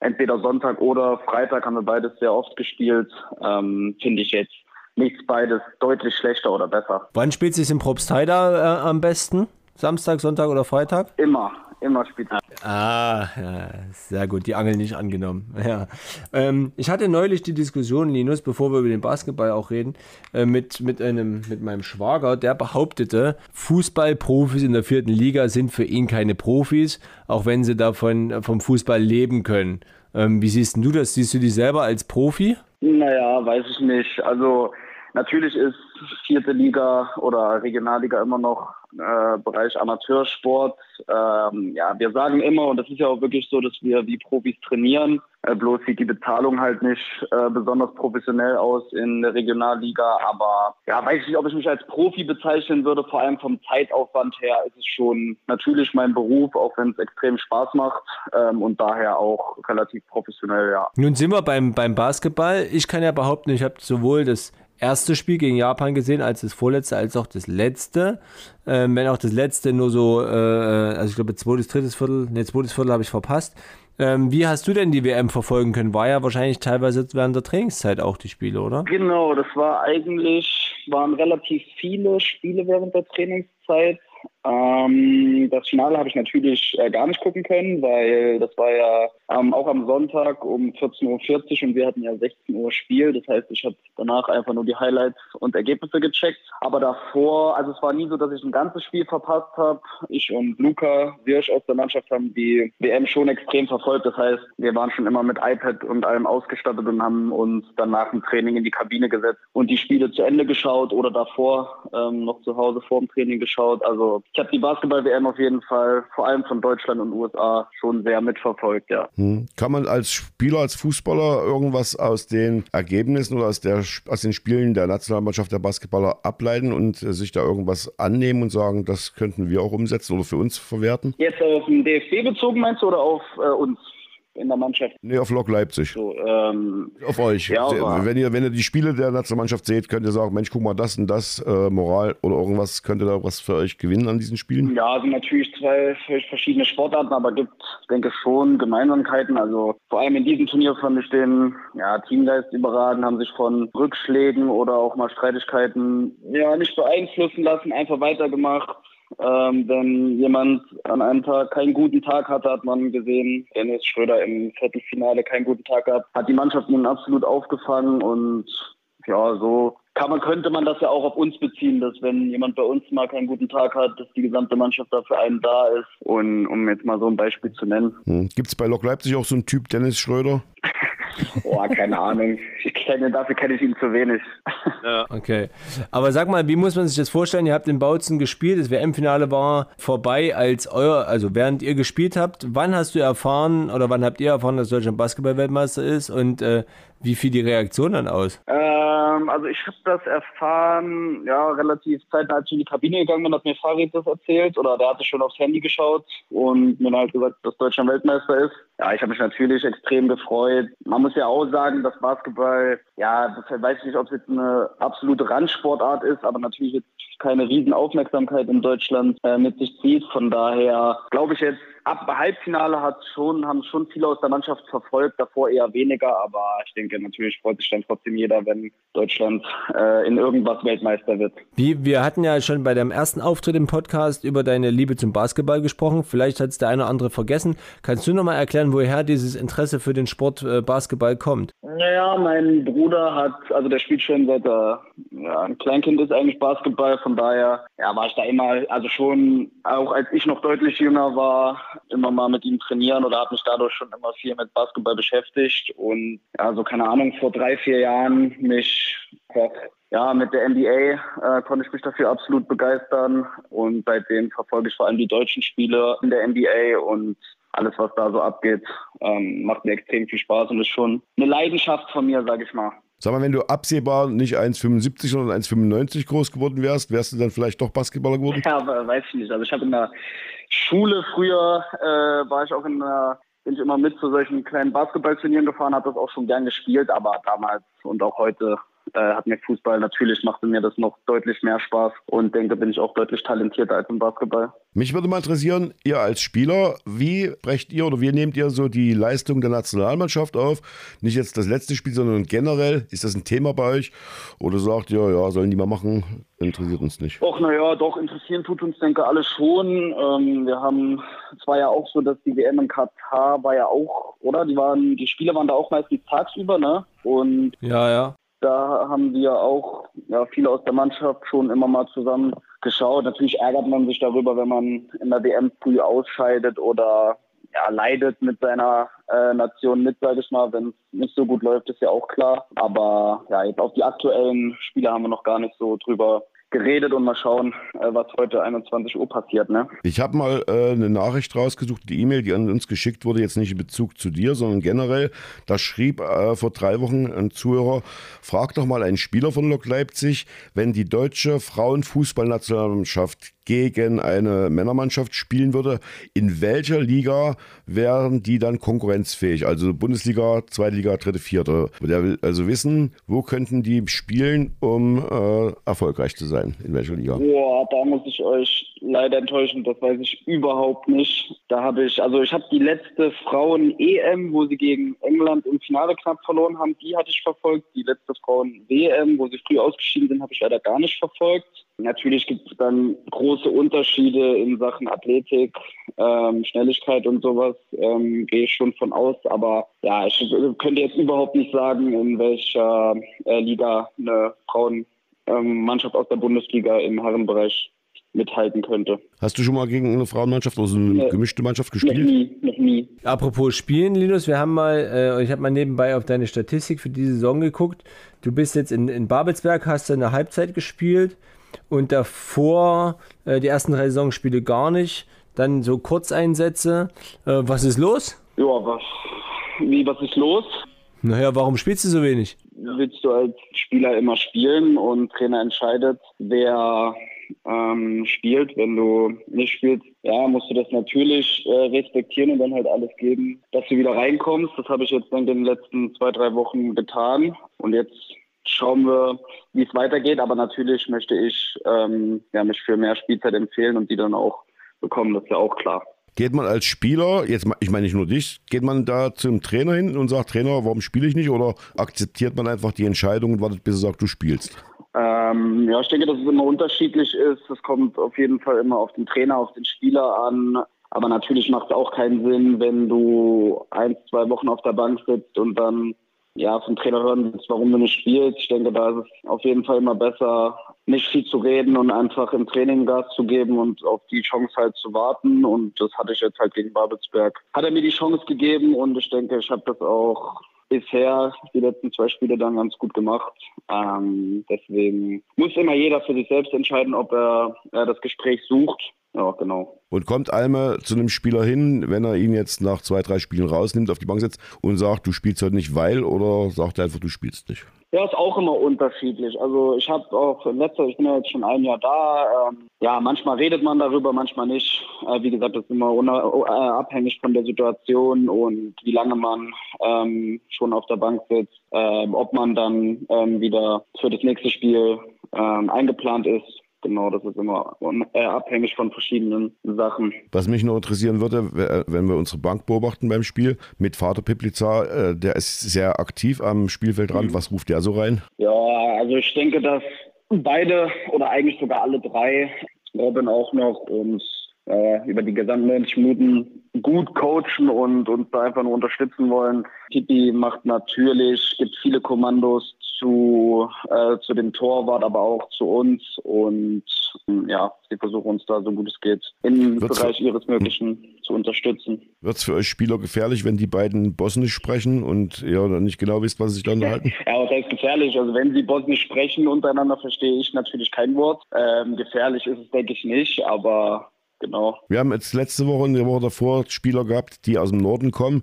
[0.00, 3.12] Entweder Sonntag oder Freitag haben wir beides sehr oft gespielt.
[3.42, 4.54] Ähm, Finde ich jetzt
[4.96, 7.08] nichts beides deutlich schlechter oder besser.
[7.14, 9.46] Wann spielt sich in Probstheida äh, am besten?
[9.74, 11.08] Samstag, Sonntag oder Freitag?
[11.16, 12.28] Immer, immer spielt
[12.62, 15.54] Ah, ja, sehr gut, die Angel nicht angenommen.
[15.70, 15.86] Ja.
[16.32, 19.94] Ähm, ich hatte neulich die Diskussion, Linus, bevor wir über den Basketball auch reden,
[20.32, 25.70] äh, mit, mit, einem, mit meinem Schwager, der behauptete, Fußballprofis in der vierten Liga sind
[25.70, 29.80] für ihn keine Profis, auch wenn sie davon vom Fußball leben können.
[30.14, 31.14] Ähm, wie siehst du das?
[31.14, 32.56] Siehst du dich selber als Profi?
[32.80, 34.20] Naja, weiß ich nicht.
[34.24, 34.72] Also
[35.14, 35.76] natürlich ist
[36.26, 40.76] vierte Liga oder Regionalliga immer noch äh, Bereich Amateursport.
[41.08, 44.18] Ähm, ja, wir sagen immer, und das ist ja auch wirklich so, dass wir wie
[44.18, 45.20] Profis trainieren.
[45.42, 50.18] Äh, bloß sieht die Bezahlung halt nicht äh, besonders professionell aus in der Regionalliga.
[50.28, 53.04] Aber ja, weiß ich nicht, ob ich mich als Profi bezeichnen würde.
[53.04, 57.38] Vor allem vom Zeitaufwand her ist es schon natürlich mein Beruf, auch wenn es extrem
[57.38, 58.02] Spaß macht
[58.34, 60.88] ähm, und daher auch relativ professionell, ja.
[60.96, 62.66] Nun sind wir beim, beim Basketball.
[62.72, 66.52] Ich kann ja behaupten, ich habe sowohl das erste Spiel gegen Japan gesehen, als das
[66.52, 68.20] vorletzte, als auch das letzte.
[68.66, 72.44] Ähm, wenn auch das letzte nur so, äh, also ich glaube, zweites, drittes Viertel, ne,
[72.44, 73.56] zweites Viertel habe ich verpasst.
[73.98, 75.92] Ähm, wie hast du denn die WM verfolgen können?
[75.92, 78.84] War ja wahrscheinlich teilweise während der Trainingszeit auch die Spiele, oder?
[78.84, 83.98] Genau, das war eigentlich, waren relativ viele Spiele während der Trainingszeit.
[84.44, 89.08] Ähm, das Finale habe ich natürlich äh, gar nicht gucken können, weil das war ja
[89.30, 93.12] ähm, auch am Sonntag um 14.40 Uhr und wir hatten ja 16 Uhr Spiel.
[93.12, 96.38] Das heißt, ich habe danach einfach nur die Highlights und Ergebnisse gecheckt.
[96.60, 99.80] Aber davor, also es war nie so, dass ich ein ganzes Spiel verpasst habe.
[100.08, 104.06] Ich und Luca Wirsch aus der Mannschaft haben die WM schon extrem verfolgt.
[104.06, 107.90] Das heißt, wir waren schon immer mit iPad und allem ausgestattet und haben uns dann
[107.90, 111.90] nach dem Training in die Kabine gesetzt und die Spiele zu Ende geschaut oder davor
[111.94, 113.84] ähm, noch zu Hause vor dem Training geschaut.
[113.84, 118.04] Also ich habe die Basketball-WM auf jeden Fall, vor allem von Deutschland und USA, schon
[118.04, 119.08] sehr mitverfolgt, ja.
[119.16, 119.46] Hm.
[119.56, 123.78] Kann man als Spieler, als Fußballer irgendwas aus den Ergebnissen oder aus, der,
[124.08, 128.50] aus den Spielen der Nationalmannschaft der Basketballer ableiten und äh, sich da irgendwas annehmen und
[128.50, 131.14] sagen, das könnten wir auch umsetzen oder für uns verwerten?
[131.18, 133.78] Jetzt auf den DFB bezogen meinst du oder auf äh, uns?
[134.34, 134.96] In der Mannschaft.
[135.02, 135.92] Nee, auf Lok Leipzig.
[135.92, 137.48] So, ähm, auf euch.
[137.48, 137.68] Ja,
[138.04, 140.74] wenn, ihr, wenn ihr die Spiele der Nationalmannschaft seht, könnt ihr sagen, Mensch, guck mal,
[140.74, 144.18] das und das, äh, Moral oder irgendwas, könnt ihr da was für euch gewinnen an
[144.18, 144.74] diesen Spielen?
[144.74, 145.96] Ja, also natürlich zwei
[146.28, 147.50] verschiedene Sportarten, aber gibt,
[147.90, 149.36] denke ich, schon Gemeinsamkeiten.
[149.36, 153.68] Also vor allem in diesem Turnier fand ich den ja, Teamgeist überragend, haben sich von
[153.74, 158.76] Rückschlägen oder auch mal Streitigkeiten ja nicht beeinflussen lassen, einfach weitergemacht
[159.18, 164.24] ähm, wenn jemand an einem Tag keinen guten Tag hatte, hat man gesehen, Dennis Schröder
[164.24, 168.46] im Viertelfinale keinen guten Tag gehabt, hat die Mannschaft nun absolut aufgefangen und
[169.06, 172.54] ja, so kann man, könnte man das ja auch auf uns beziehen, dass wenn jemand
[172.54, 175.88] bei uns mal keinen guten Tag hat, dass die gesamte Mannschaft dafür einen da ist.
[176.00, 177.94] Und um jetzt mal so ein Beispiel zu nennen.
[178.04, 178.28] Hm.
[178.34, 180.42] Gibt es bei Lok Leipzig auch so einen Typ Dennis Schröder?
[181.42, 182.38] Boah, keine Ahnung.
[182.64, 184.20] Ich kenne, dafür kenne ich ihn zu wenig.
[184.82, 185.06] Ja.
[185.10, 185.48] Okay.
[185.90, 187.46] Aber sag mal, wie muss man sich das vorstellen?
[187.46, 192.16] Ihr habt in Bautzen gespielt, das WM-Finale war vorbei, als euer, also während ihr gespielt
[192.16, 192.46] habt.
[192.48, 196.64] Wann hast du erfahren oder wann habt ihr erfahren, dass Deutschland Basketball-Weltmeister ist und äh,
[197.02, 198.42] wie fiel die Reaktion dann aus?
[198.46, 203.24] Ähm, also ich habe das erfahren, ja, relativ zeitnah, als ich in die Kabine gegangen
[203.24, 206.96] bin, hat mir Farid das erzählt oder der hatte schon aufs Handy geschaut und mir
[206.96, 208.52] halt gesagt, dass Deutschland Weltmeister ist.
[208.78, 210.68] Ja, ich habe mich natürlich extrem gefreut.
[210.84, 214.28] Man muss ja auch sagen, dass Basketball, ja, das weiß ich nicht, ob es jetzt
[214.28, 216.86] eine absolute Randsportart ist, aber natürlich jetzt
[217.18, 220.04] keine Riesenaufmerksamkeit in Deutschland äh, mit sich zieht.
[220.12, 224.62] Von daher glaube ich jetzt, ab Halbfinale hat schon, haben schon viele aus der Mannschaft
[224.70, 229.44] verfolgt, davor eher weniger, aber ich denke natürlich freut sich dann trotzdem jeder, wenn Deutschland
[229.74, 231.32] äh, in irgendwas Weltmeister wird.
[231.56, 235.12] Wie, wir hatten ja schon bei deinem ersten Auftritt im Podcast über deine Liebe zum
[235.12, 236.02] Basketball gesprochen.
[236.02, 237.56] Vielleicht hat es der eine oder andere vergessen.
[237.82, 241.52] Kannst du nochmal erklären, woher dieses Interesse für den Sport äh, Basketball kommt?
[241.62, 246.38] Naja, mein Bruder hat, also der spielt schon seit er ja, ein Kleinkind ist eigentlich
[246.38, 250.78] Basketball, von daher ja, war ich da immer, also schon, auch als ich noch deutlich
[250.78, 254.52] jünger war, immer mal mit ihm trainieren oder habe mich dadurch schon immer viel mit
[254.54, 258.96] Basketball beschäftigt und ja, so keine Ahnung, vor drei, vier Jahren mich
[259.90, 264.76] ja, mit der NBA äh, konnte ich mich dafür absolut begeistern und seitdem verfolge ich
[264.76, 267.16] vor allem die deutschen Spiele in der NBA und
[267.52, 268.62] alles, was da so abgeht,
[269.00, 272.54] ähm, macht mir extrem viel Spaß und ist schon eine Leidenschaft von mir, sage ich
[272.54, 272.72] mal.
[273.02, 277.30] Sag mal, wenn du absehbar nicht 1,75, sondern 1,95 groß geworden wärst, wärst du dann
[277.30, 278.42] vielleicht doch Basketballer geworden?
[278.44, 279.30] Ja, weiß ich nicht.
[279.30, 279.90] Also ich habe in der
[280.50, 284.70] Schule früher, äh, war ich auch in der, bin ich immer mit zu solchen kleinen
[284.70, 288.58] Basketballturnieren gefahren, habe das auch schon gern gespielt, aber damals und auch heute
[288.94, 292.70] äh, hat mir Fußball natürlich machte mir das noch deutlich mehr Spaß und denke, bin
[292.70, 294.52] ich auch deutlich talentierter als im Basketball.
[294.72, 298.68] Mich würde mal interessieren, ihr als Spieler, wie brecht ihr oder wie nehmt ihr so
[298.68, 300.60] die Leistung der Nationalmannschaft auf?
[301.00, 302.86] Nicht jetzt das letzte Spiel, sondern generell.
[302.90, 303.92] Ist das ein Thema bei euch?
[304.38, 306.24] Oder sagt ihr, ja, sollen die mal machen?
[306.38, 307.20] Interessiert uns nicht.
[307.20, 309.66] Doch, naja, doch, interessieren tut uns, denke alle schon.
[309.66, 311.02] Ähm, wir haben,
[311.36, 314.46] es war ja auch so, dass die WM in Katar war ja auch, oder?
[314.46, 316.86] Die waren, die Spiele waren da auch meistens tagsüber, ne?
[317.02, 318.14] Und ja, ja.
[318.40, 323.04] Da haben wir auch ja, viele aus der Mannschaft schon immer mal zusammen geschaut.
[323.04, 324.64] Natürlich ärgert man sich darüber, wenn man
[325.00, 327.18] in der WM früh ausscheidet oder
[327.52, 330.52] ja, leidet mit seiner äh, Nation mit, sage ich mal.
[330.52, 332.46] Wenn es nicht so gut läuft, ist ja auch klar.
[332.54, 336.92] Aber ja, jetzt auf die aktuellen Spiele haben wir noch gar nicht so drüber geredet
[336.92, 339.48] und mal schauen, äh, was heute 21 Uhr passiert.
[339.48, 339.68] Ne?
[339.82, 343.36] Ich habe mal äh, eine Nachricht rausgesucht, die E-Mail, die an uns geschickt wurde, jetzt
[343.36, 345.10] nicht in Bezug zu dir, sondern generell.
[345.46, 347.82] Da schrieb äh, vor drei Wochen ein Zuhörer,
[348.20, 355.12] frag doch mal einen Spieler von Lok Leipzig, wenn die deutsche Frauenfußballnationalmannschaft gegen eine Männermannschaft
[355.12, 355.80] spielen würde,
[356.14, 357.34] in welcher Liga
[357.66, 359.44] wären die dann konkurrenzfähig?
[359.44, 361.68] Also Bundesliga, zweite Liga, dritte, vierte.
[361.80, 366.54] Der will also wissen, wo könnten die spielen, um äh, erfolgreich zu sein?
[366.64, 367.16] In welcher Liga?
[367.16, 371.34] Boah, da muss ich euch leider enttäuschend, das weiß ich überhaupt nicht.
[371.48, 375.96] Da habe ich, also ich habe die letzte Frauen-EM, wo sie gegen England im Finale
[375.96, 377.66] knapp verloren haben, die hatte ich verfolgt.
[377.74, 381.66] Die letzte Frauen-WM, wo sie früh ausgeschieden sind, habe ich leider gar nicht verfolgt.
[381.82, 385.56] Natürlich gibt es dann große Unterschiede in Sachen Athletik,
[385.96, 389.16] ähm, Schnelligkeit und sowas, ähm, gehe ich schon von aus.
[389.24, 396.00] Aber ja, ich könnte jetzt überhaupt nicht sagen, in welcher äh, Liga eine Frauenmannschaft ähm,
[396.00, 397.70] aus der Bundesliga im Herrenbereich
[398.12, 398.98] mithalten könnte.
[399.20, 401.98] Hast du schon mal gegen eine Frauenmannschaft oder so eine äh, gemischte Mannschaft gespielt?
[401.98, 402.88] Noch nie, noch nie.
[403.04, 406.90] Apropos Spielen, Linus, wir haben mal, äh, ich habe mal nebenbei auf deine Statistik für
[406.90, 407.84] diese Saison geguckt.
[408.22, 411.16] Du bist jetzt in, in Babelsberg, hast du eine Halbzeit gespielt
[411.68, 415.06] und davor äh, die ersten drei Saisonspiele gar nicht.
[415.34, 416.88] Dann so Kurzeinsätze.
[417.26, 418.20] Äh, was ist los?
[418.36, 418.82] Ja, was,
[419.60, 420.44] wie, was ist los?
[421.02, 422.36] Naja, warum spielst du so wenig?
[422.52, 426.94] Willst du als Spieler immer spielen und Trainer entscheidet, wer
[427.46, 428.56] ähm, spielt.
[428.56, 432.90] Wenn du nicht spielst, ja, musst du das natürlich äh, respektieren und dann halt alles
[432.98, 434.52] geben, dass du wieder reinkommst.
[434.56, 437.36] Das habe ich jetzt in den letzten zwei, drei Wochen getan.
[437.58, 438.14] Und jetzt
[438.46, 439.18] schauen wir,
[439.52, 440.20] wie es weitergeht.
[440.20, 444.42] Aber natürlich möchte ich ähm, ja, mich für mehr Spielzeit empfehlen und die dann auch
[444.80, 445.14] bekommen.
[445.14, 445.82] Das ist ja auch klar.
[446.16, 449.74] Geht man als Spieler, jetzt ich meine nicht nur dich, geht man da zum Trainer
[449.74, 451.30] hin und sagt, Trainer, warum spiele ich nicht?
[451.30, 454.62] Oder akzeptiert man einfach die Entscheidung und wartet, bis er sagt, du spielst?
[454.94, 457.48] Ähm, ja, ich denke, dass es immer unterschiedlich ist.
[457.48, 460.58] Es kommt auf jeden Fall immer auf den Trainer, auf den Spieler an.
[460.90, 465.00] Aber natürlich macht es auch keinen Sinn, wenn du ein, zwei Wochen auf der Bank
[465.06, 465.94] sitzt und dann
[466.34, 468.38] ja, vom Trainer hören willst, warum du nicht spielst.
[468.38, 471.90] Ich denke, da ist es auf jeden Fall immer besser, nicht viel zu reden und
[471.90, 475.44] einfach im Training Gas zu geben und auf die Chance halt zu warten.
[475.44, 477.38] Und das hatte ich jetzt halt gegen Babelsberg.
[477.52, 481.60] Hat er mir die Chance gegeben und ich denke, ich habe das auch bisher die
[481.60, 483.32] letzten zwei Spiele dann ganz gut gemacht.
[483.68, 488.80] Ähm, deswegen muss immer jeder für sich selbst entscheiden, ob er, er das Gespräch sucht.
[489.14, 489.80] Ja, genau.
[489.88, 493.48] Und kommt Alme zu einem Spieler hin, wenn er ihn jetzt nach zwei, drei Spielen
[493.48, 496.84] rausnimmt, auf die Bank setzt und sagt, du spielst heute nicht, weil, oder sagt er
[496.84, 497.66] einfach, du spielst nicht?
[497.92, 499.40] Ja, ist auch immer unterschiedlich.
[499.40, 502.50] Also ich habe auch letzter, ich bin ja jetzt schon ein Jahr da.
[502.50, 504.86] Ähm, ja, manchmal redet man darüber, manchmal nicht.
[505.08, 509.52] Äh, wie gesagt, das ist immer äh, abhängig von der Situation und wie lange man
[509.82, 514.50] ähm, schon auf der Bank sitzt, äh, ob man dann ähm, wieder für das nächste
[514.50, 515.00] Spiel
[515.32, 517.76] ähm, eingeplant ist genau, das ist immer
[518.12, 520.12] äh, abhängig von verschiedenen Sachen.
[520.32, 521.50] Was mich noch interessieren würde,
[521.86, 526.40] wenn wir unsere Bank beobachten beim Spiel mit Vater Piplica, äh, der ist sehr aktiv
[526.40, 527.30] am Spielfeldrand.
[527.30, 527.34] Mhm.
[527.34, 528.22] Was ruft der so rein?
[528.38, 529.82] Ja, also ich denke, dass
[530.28, 532.50] beide oder eigentlich sogar alle drei,
[532.94, 534.22] Robin auch noch, uns
[534.66, 539.64] äh, über die gesamten 90 Minuten gut coachen und uns da einfach nur unterstützen wollen.
[539.90, 546.02] Tipi macht natürlich, gibt viele Kommandos zu, äh, zu dem Torwart, aber auch zu uns.
[546.22, 546.84] Und
[547.26, 551.16] ähm, ja, sie versuchen uns da so gut es geht im Wird's Bereich ihres Möglichen
[551.22, 552.02] zu unterstützen.
[552.20, 555.98] Wird es für euch Spieler gefährlich, wenn die beiden Bosnisch sprechen und ihr ja, nicht
[555.98, 557.12] genau wisst, was sie sich da unterhalten?
[557.26, 558.18] ja, was heißt gefährlich?
[558.18, 561.42] Also wenn sie Bosnisch sprechen untereinander, verstehe ich natürlich kein Wort.
[561.56, 564.10] Ähm, gefährlich ist es, denke ich, nicht, aber
[564.40, 564.78] genau.
[564.88, 568.10] Wir haben jetzt letzte Woche und die Woche davor Spieler gehabt, die aus dem Norden
[568.10, 568.42] kommen,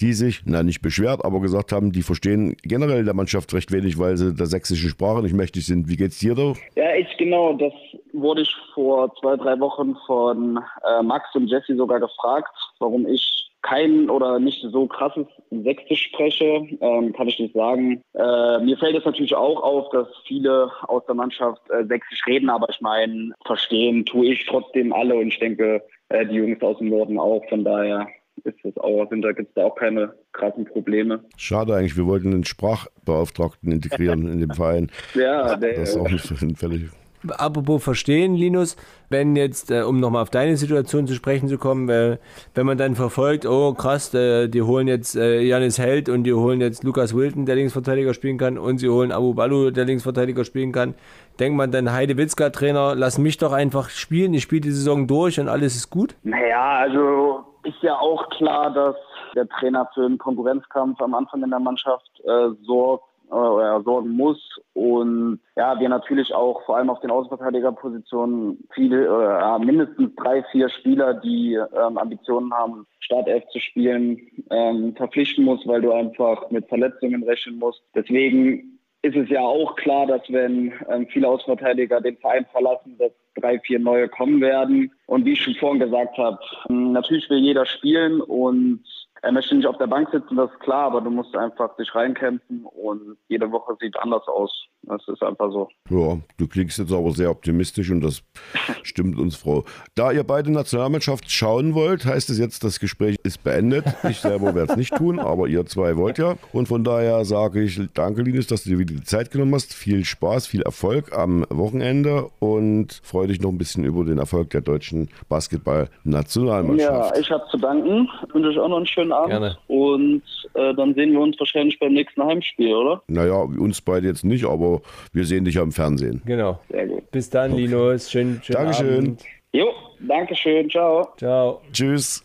[0.00, 3.98] die sich, na nicht beschwert, aber gesagt haben, die verstehen generell der Mannschaft recht wenig,
[3.98, 5.88] weil sie der sächsischen Sprache nicht mächtig sind.
[5.88, 6.54] Wie geht's dir da?
[6.76, 7.54] Ja, ich genau.
[7.54, 7.72] Das
[8.12, 13.51] wurde ich vor zwei, drei Wochen von äh, Max und Jesse sogar gefragt, warum ich
[13.62, 18.02] kein oder nicht so krasses Sächsisch spreche, ähm, kann ich nicht sagen.
[18.14, 22.50] Äh, mir fällt es natürlich auch auf, dass viele aus der Mannschaft äh, Sächsisch reden,
[22.50, 26.78] aber ich meine, verstehen tue ich trotzdem alle und ich denke, äh, die Jungs aus
[26.78, 27.42] dem Norden auch.
[27.48, 28.06] Von daher
[28.44, 31.22] ist es auch, sind da gibt es da auch keine krassen Probleme.
[31.36, 34.90] Schade eigentlich, wir wollten einen Sprachbeauftragten integrieren in dem Verein.
[35.14, 36.90] Ja, der, das ist auch nicht völlig
[37.28, 38.76] apropos verstehen, Linus,
[39.08, 42.18] wenn jetzt, äh, um nochmal auf deine Situation zu sprechen zu kommen, äh,
[42.54, 46.32] wenn man dann verfolgt, oh krass, äh, die holen jetzt äh, Janis Held und die
[46.32, 50.44] holen jetzt Lukas Wilton, der Linksverteidiger spielen kann, und sie holen Abu Balu, der Linksverteidiger
[50.44, 50.94] spielen kann,
[51.38, 55.06] denkt man dann, Heide Witzka, Trainer, lass mich doch einfach spielen, ich spiele die Saison
[55.06, 56.14] durch und alles ist gut?
[56.22, 58.96] Naja, also ist ja auch klar, dass
[59.34, 64.60] der Trainer für einen Konkurrenzkampf am Anfang in der Mannschaft äh, sorgt äh, sorgen muss.
[64.74, 70.68] Und ja, wir natürlich auch vor allem auf den Außenverteidigerpositionen viele, äh, mindestens drei, vier
[70.68, 74.18] Spieler, die ähm, Ambitionen haben, Startelf zu spielen,
[74.50, 77.82] ähm, verpflichten muss, weil du einfach mit Verletzungen rechnen musst.
[77.94, 83.10] Deswegen ist es ja auch klar, dass wenn ähm, viele Außenverteidiger den Verein verlassen, dass
[83.34, 84.92] drei, vier neue kommen werden.
[85.06, 88.84] Und wie ich schon vorhin gesagt habe, natürlich will jeder spielen und
[89.22, 91.94] er möchte nicht auf der Bank sitzen, das ist klar, aber du musst einfach dich
[91.94, 94.66] reinkämpfen und jede Woche sieht anders aus.
[94.84, 95.68] Das ist einfach so.
[95.90, 98.24] Ja, du klingst jetzt aber sehr optimistisch und das
[98.82, 99.62] stimmt uns froh.
[99.94, 103.84] Da ihr beide Nationalmannschaft schauen wollt, heißt es jetzt, das Gespräch ist beendet.
[104.08, 106.34] Ich selber werde es nicht tun, aber ihr zwei wollt ja.
[106.52, 109.72] Und von daher sage ich danke, Linus, dass du dir wieder die Zeit genommen hast.
[109.72, 114.50] Viel Spaß, viel Erfolg am Wochenende und freue dich noch ein bisschen über den Erfolg
[114.50, 117.14] der deutschen Basketball-Nationalmannschaft.
[117.14, 118.08] Ja, ich habe zu danken.
[118.26, 119.30] Ich wünsche euch auch noch einen schönen Abend.
[119.30, 119.58] Gerne.
[119.68, 120.22] Und
[120.54, 123.02] äh, dann sehen wir uns wahrscheinlich beim nächsten Heimspiel, oder?
[123.06, 124.80] Naja, uns beide jetzt nicht, aber
[125.12, 126.22] wir sehen dich ja im Fernsehen.
[126.24, 126.60] Genau.
[126.70, 127.10] Sehr gut.
[127.10, 128.10] Bis dann, Linus.
[128.10, 128.98] Schön, schönen Dankeschön.
[128.98, 129.22] Abend.
[129.52, 129.66] Jo,
[130.00, 130.70] Dankeschön.
[130.70, 131.08] Ciao.
[131.16, 131.60] Ciao.
[131.72, 132.22] Tschüss.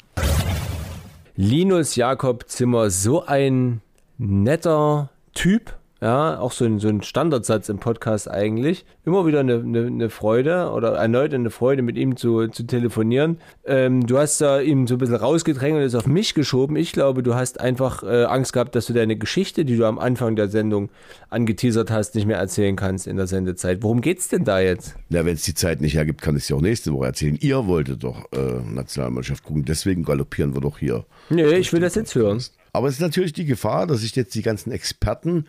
[1.35, 3.81] Linus Jakob Zimmer, so ein
[4.17, 5.71] netter Typ.
[5.99, 8.85] Ja, auch so ein, so ein Standardsatz im Podcast eigentlich.
[9.03, 13.39] Immer wieder eine, eine, eine Freude oder erneut eine Freude, mit ihm zu, zu telefonieren.
[13.65, 16.75] Ähm, du hast da ihm so ein bisschen rausgedrängt und es auf mich geschoben.
[16.75, 19.97] Ich glaube, du hast einfach äh, Angst gehabt, dass du deine Geschichte, die du am
[19.97, 20.89] Anfang der Sendung
[21.29, 23.81] angeteasert hast, nicht mehr erzählen kannst in der Sendezeit.
[23.81, 24.95] Worum geht's denn da jetzt?
[25.09, 27.37] Na, wenn es die Zeit nicht hergibt, kann ich es ja auch nächste Woche erzählen.
[27.41, 31.05] Ihr wolltet doch äh, Nationalmannschaft gucken, deswegen galoppieren wir doch hier.
[31.29, 32.43] Nee, ich will das jetzt hören.
[32.73, 35.45] Aber es ist natürlich die Gefahr, dass sich jetzt die ganzen Experten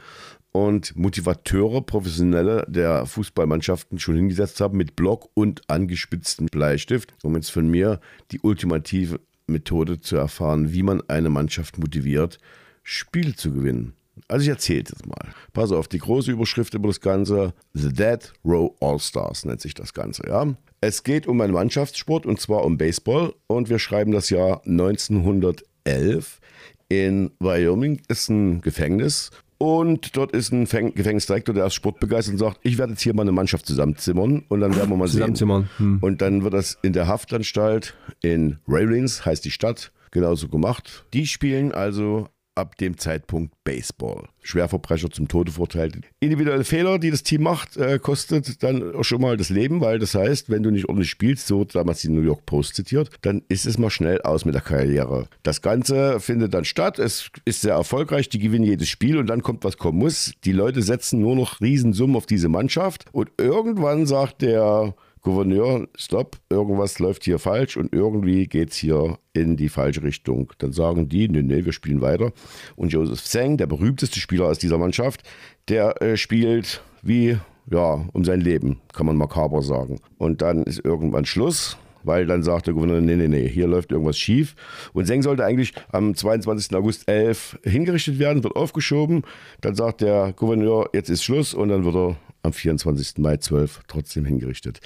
[0.67, 7.51] und Motivateure, Professionelle der Fußballmannschaften schon hingesetzt haben mit Block und angespitztem Bleistift, um jetzt
[7.51, 8.01] von mir
[8.33, 12.39] die ultimative Methode zu erfahren, wie man eine Mannschaft motiviert,
[12.83, 13.93] Spiele zu gewinnen.
[14.27, 15.33] Also ich erzähle das mal.
[15.53, 19.95] Pass auf, die große Überschrift über das Ganze, The Dead Row All-Stars nennt sich das
[19.95, 20.57] Ganze, ja.
[20.81, 26.41] Es geht um einen Mannschaftssport und zwar um Baseball und wir schreiben das Jahr 1911.
[26.89, 32.39] In Wyoming ist ein Gefängnis und dort ist ein Fäng- Gefängnisdirektor, der ist sportbegeistert und
[32.39, 35.19] sagt, ich werde jetzt hier mal eine Mannschaft zusammenzimmern und dann werden wir mal sehen.
[35.19, 35.69] Zusammenzimmern.
[35.79, 35.99] Hm.
[36.01, 41.05] Und dann wird das in der Haftanstalt in Railings, heißt die Stadt, genauso gemacht.
[41.13, 42.29] Die spielen also
[42.59, 44.29] ab dem Zeitpunkt Baseball.
[44.43, 45.99] Schwerverbrecher zum Tode verurteilt.
[46.21, 49.99] Individuelle Fehler, die das Team macht, äh, kostet dann auch schon mal das Leben, weil
[49.99, 53.43] das heißt, wenn du nicht ordentlich spielst, so damals die New York Post zitiert, dann
[53.49, 55.29] ist es mal schnell aus mit der Karriere.
[55.43, 59.43] Das Ganze findet dann statt, es ist sehr erfolgreich, die gewinnen jedes Spiel und dann
[59.43, 60.33] kommt, was kommen muss.
[60.45, 66.37] Die Leute setzen nur noch Riesensummen auf diese Mannschaft und irgendwann sagt der Gouverneur, stopp,
[66.51, 70.53] irgendwas läuft hier falsch und irgendwie geht es hier in die falsche Richtung.
[70.59, 72.33] Dann sagen die, nee, nee, wir spielen weiter.
[72.77, 75.23] Und Joseph Zhang, der berühmteste Spieler aus dieser Mannschaft,
[75.69, 77.39] der äh, spielt wie,
[77.71, 80.01] ja, um sein Leben, kann man makaber sagen.
[80.19, 81.77] Und dann ist irgendwann Schluss.
[82.05, 84.55] Weil dann sagt der Gouverneur, nee, nee, nee, hier läuft irgendwas schief.
[84.93, 86.75] Und Seng sollte eigentlich am 22.
[86.75, 89.25] August 11 hingerichtet werden, wird aufgeschoben.
[89.61, 93.19] Dann sagt der Gouverneur, jetzt ist Schluss und dann wird er am 24.
[93.19, 94.81] Mai 12 trotzdem hingerichtet.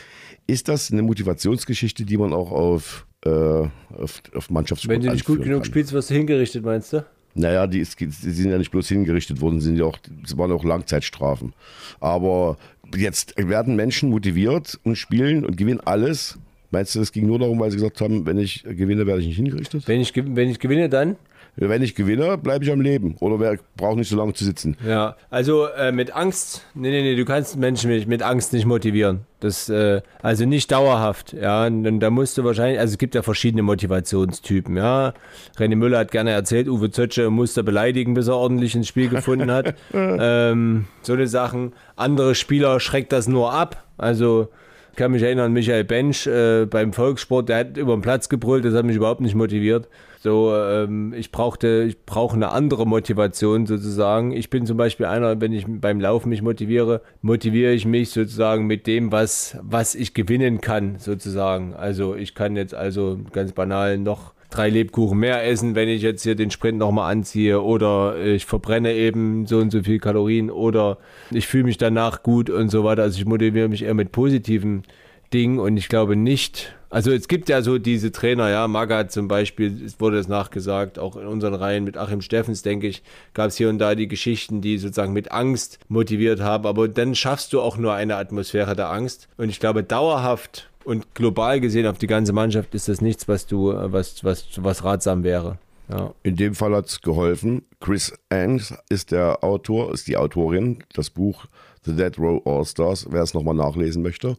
[0.46, 5.24] Ist das eine Motivationsgeschichte, die man auch auf, äh, auf, auf Mannschaftssport Wenn du nicht
[5.24, 5.64] gut genug kann?
[5.64, 7.05] spielst, wirst du hingerichtet, meinst du?
[7.34, 10.53] Naja, die, ist, die sind ja nicht bloß hingerichtet worden, sind ja auch, es waren
[10.53, 11.55] auch Langzeitstrafen.
[11.98, 12.59] Aber
[12.94, 16.38] jetzt werden Menschen motiviert und spielen und gewinnen alles.
[16.70, 19.28] Meinst du, das ging nur darum, weil sie gesagt haben, wenn ich gewinne, werde ich
[19.28, 19.86] nicht hingerichtet?
[19.88, 21.16] Wenn ich, wenn ich gewinne, dann?
[21.55, 23.16] Wenn ich gewinne, bleibe ich am Leben.
[23.20, 24.76] Oder wer braucht nicht so lange zu sitzen.
[24.86, 28.64] Ja, also äh, mit Angst, nee, nee, nee, du kannst Menschen mit, mit Angst nicht
[28.64, 29.26] motivieren.
[29.40, 31.66] Das, äh, also nicht dauerhaft, ja.
[31.66, 35.12] Und, da musst du wahrscheinlich, also es gibt ja verschiedene Motivationstypen, ja.
[35.59, 39.50] René Müller hat gerne erzählt, Uwe Zötsche musste beleidigen, bis er ordentlich ins Spiel gefunden
[39.50, 39.74] hat.
[39.92, 41.74] ähm, so eine Sachen.
[41.96, 43.84] Andere Spieler schreckt das nur ab.
[43.98, 44.48] Also
[44.92, 48.64] ich kann mich erinnern, Michael Bench äh, beim Volkssport, der hat über den Platz gebrüllt,
[48.64, 49.88] das hat mich überhaupt nicht motiviert.
[50.23, 54.31] So, ähm, ich brauchte, ich brauche eine andere Motivation sozusagen.
[54.31, 58.68] Ich bin zum Beispiel einer, wenn ich beim Laufen mich motiviere, motiviere ich mich sozusagen
[58.68, 61.75] mit dem, was, was ich gewinnen kann, sozusagen.
[61.75, 66.23] Also ich kann jetzt also ganz banal noch drei Lebkuchen mehr essen, wenn ich jetzt
[66.23, 70.99] hier den Sprint nochmal anziehe oder ich verbrenne eben so und so viel Kalorien oder
[71.33, 73.03] ich fühle mich danach gut und so weiter.
[73.03, 74.85] Also ich motiviere mich eher mit positiven
[75.33, 79.26] Dingen und ich glaube nicht, also es gibt ja so diese Trainer, ja, Magath zum
[79.26, 83.49] Beispiel, es wurde es nachgesagt, auch in unseren Reihen mit Achim Steffens, denke ich, gab
[83.49, 87.55] es hier und da die Geschichten, die sozusagen mit Angst motiviert haben, aber dann schaffst
[87.55, 91.97] du auch nur eine Atmosphäre der Angst und ich glaube dauerhaft und global gesehen auf
[91.97, 95.57] die ganze Mannschaft ist das nichts, was du, was, was, was ratsam wäre.
[95.88, 96.12] Ja.
[96.22, 97.62] In dem Fall hat es geholfen.
[97.80, 101.47] Chris Anns ist der Autor, ist die Autorin, das Buch
[101.84, 104.36] The Dead Row All Stars, wer es nochmal nachlesen möchte.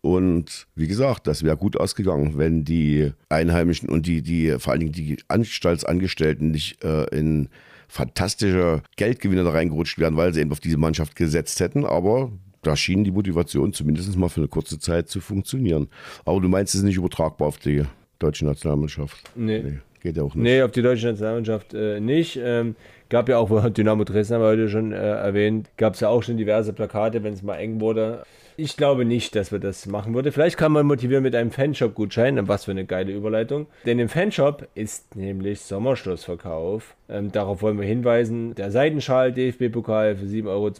[0.00, 4.80] Und wie gesagt, das wäre gut ausgegangen, wenn die Einheimischen und die, die vor allen
[4.80, 7.48] Dingen die Anstaltsangestellten nicht äh, in
[7.88, 11.84] fantastische Geldgewinne da reingerutscht wären, weil sie eben auf diese Mannschaft gesetzt hätten.
[11.84, 12.30] Aber
[12.62, 15.88] da schien die Motivation zumindest mal für eine kurze Zeit zu funktionieren.
[16.24, 17.84] Aber du meinst, es ist nicht übertragbar auf die
[18.18, 19.30] deutsche Nationalmannschaft?
[19.34, 19.62] Nee.
[19.62, 20.44] Nee, geht ja auch nicht.
[20.44, 22.38] Nee, auf die deutsche Nationalmannschaft äh, nicht.
[22.40, 22.76] Ähm,
[23.08, 26.22] Gab ja auch, Dynamo Dresden haben wir heute schon äh, erwähnt, gab es ja auch
[26.22, 28.22] schon diverse Plakate, wenn es mal eng wurde.
[28.60, 30.32] Ich glaube nicht, dass wir das machen würden.
[30.32, 32.48] Vielleicht kann man motivieren mit einem Fanshop-Gutschein.
[32.48, 33.68] Was für eine geile Überleitung.
[33.86, 36.96] Denn im Fanshop ist nämlich Sommerschlussverkauf.
[37.08, 38.56] Ähm, darauf wollen wir hinweisen.
[38.56, 40.70] Der Seitenschal DFB-Pokal für 7,20 Euro.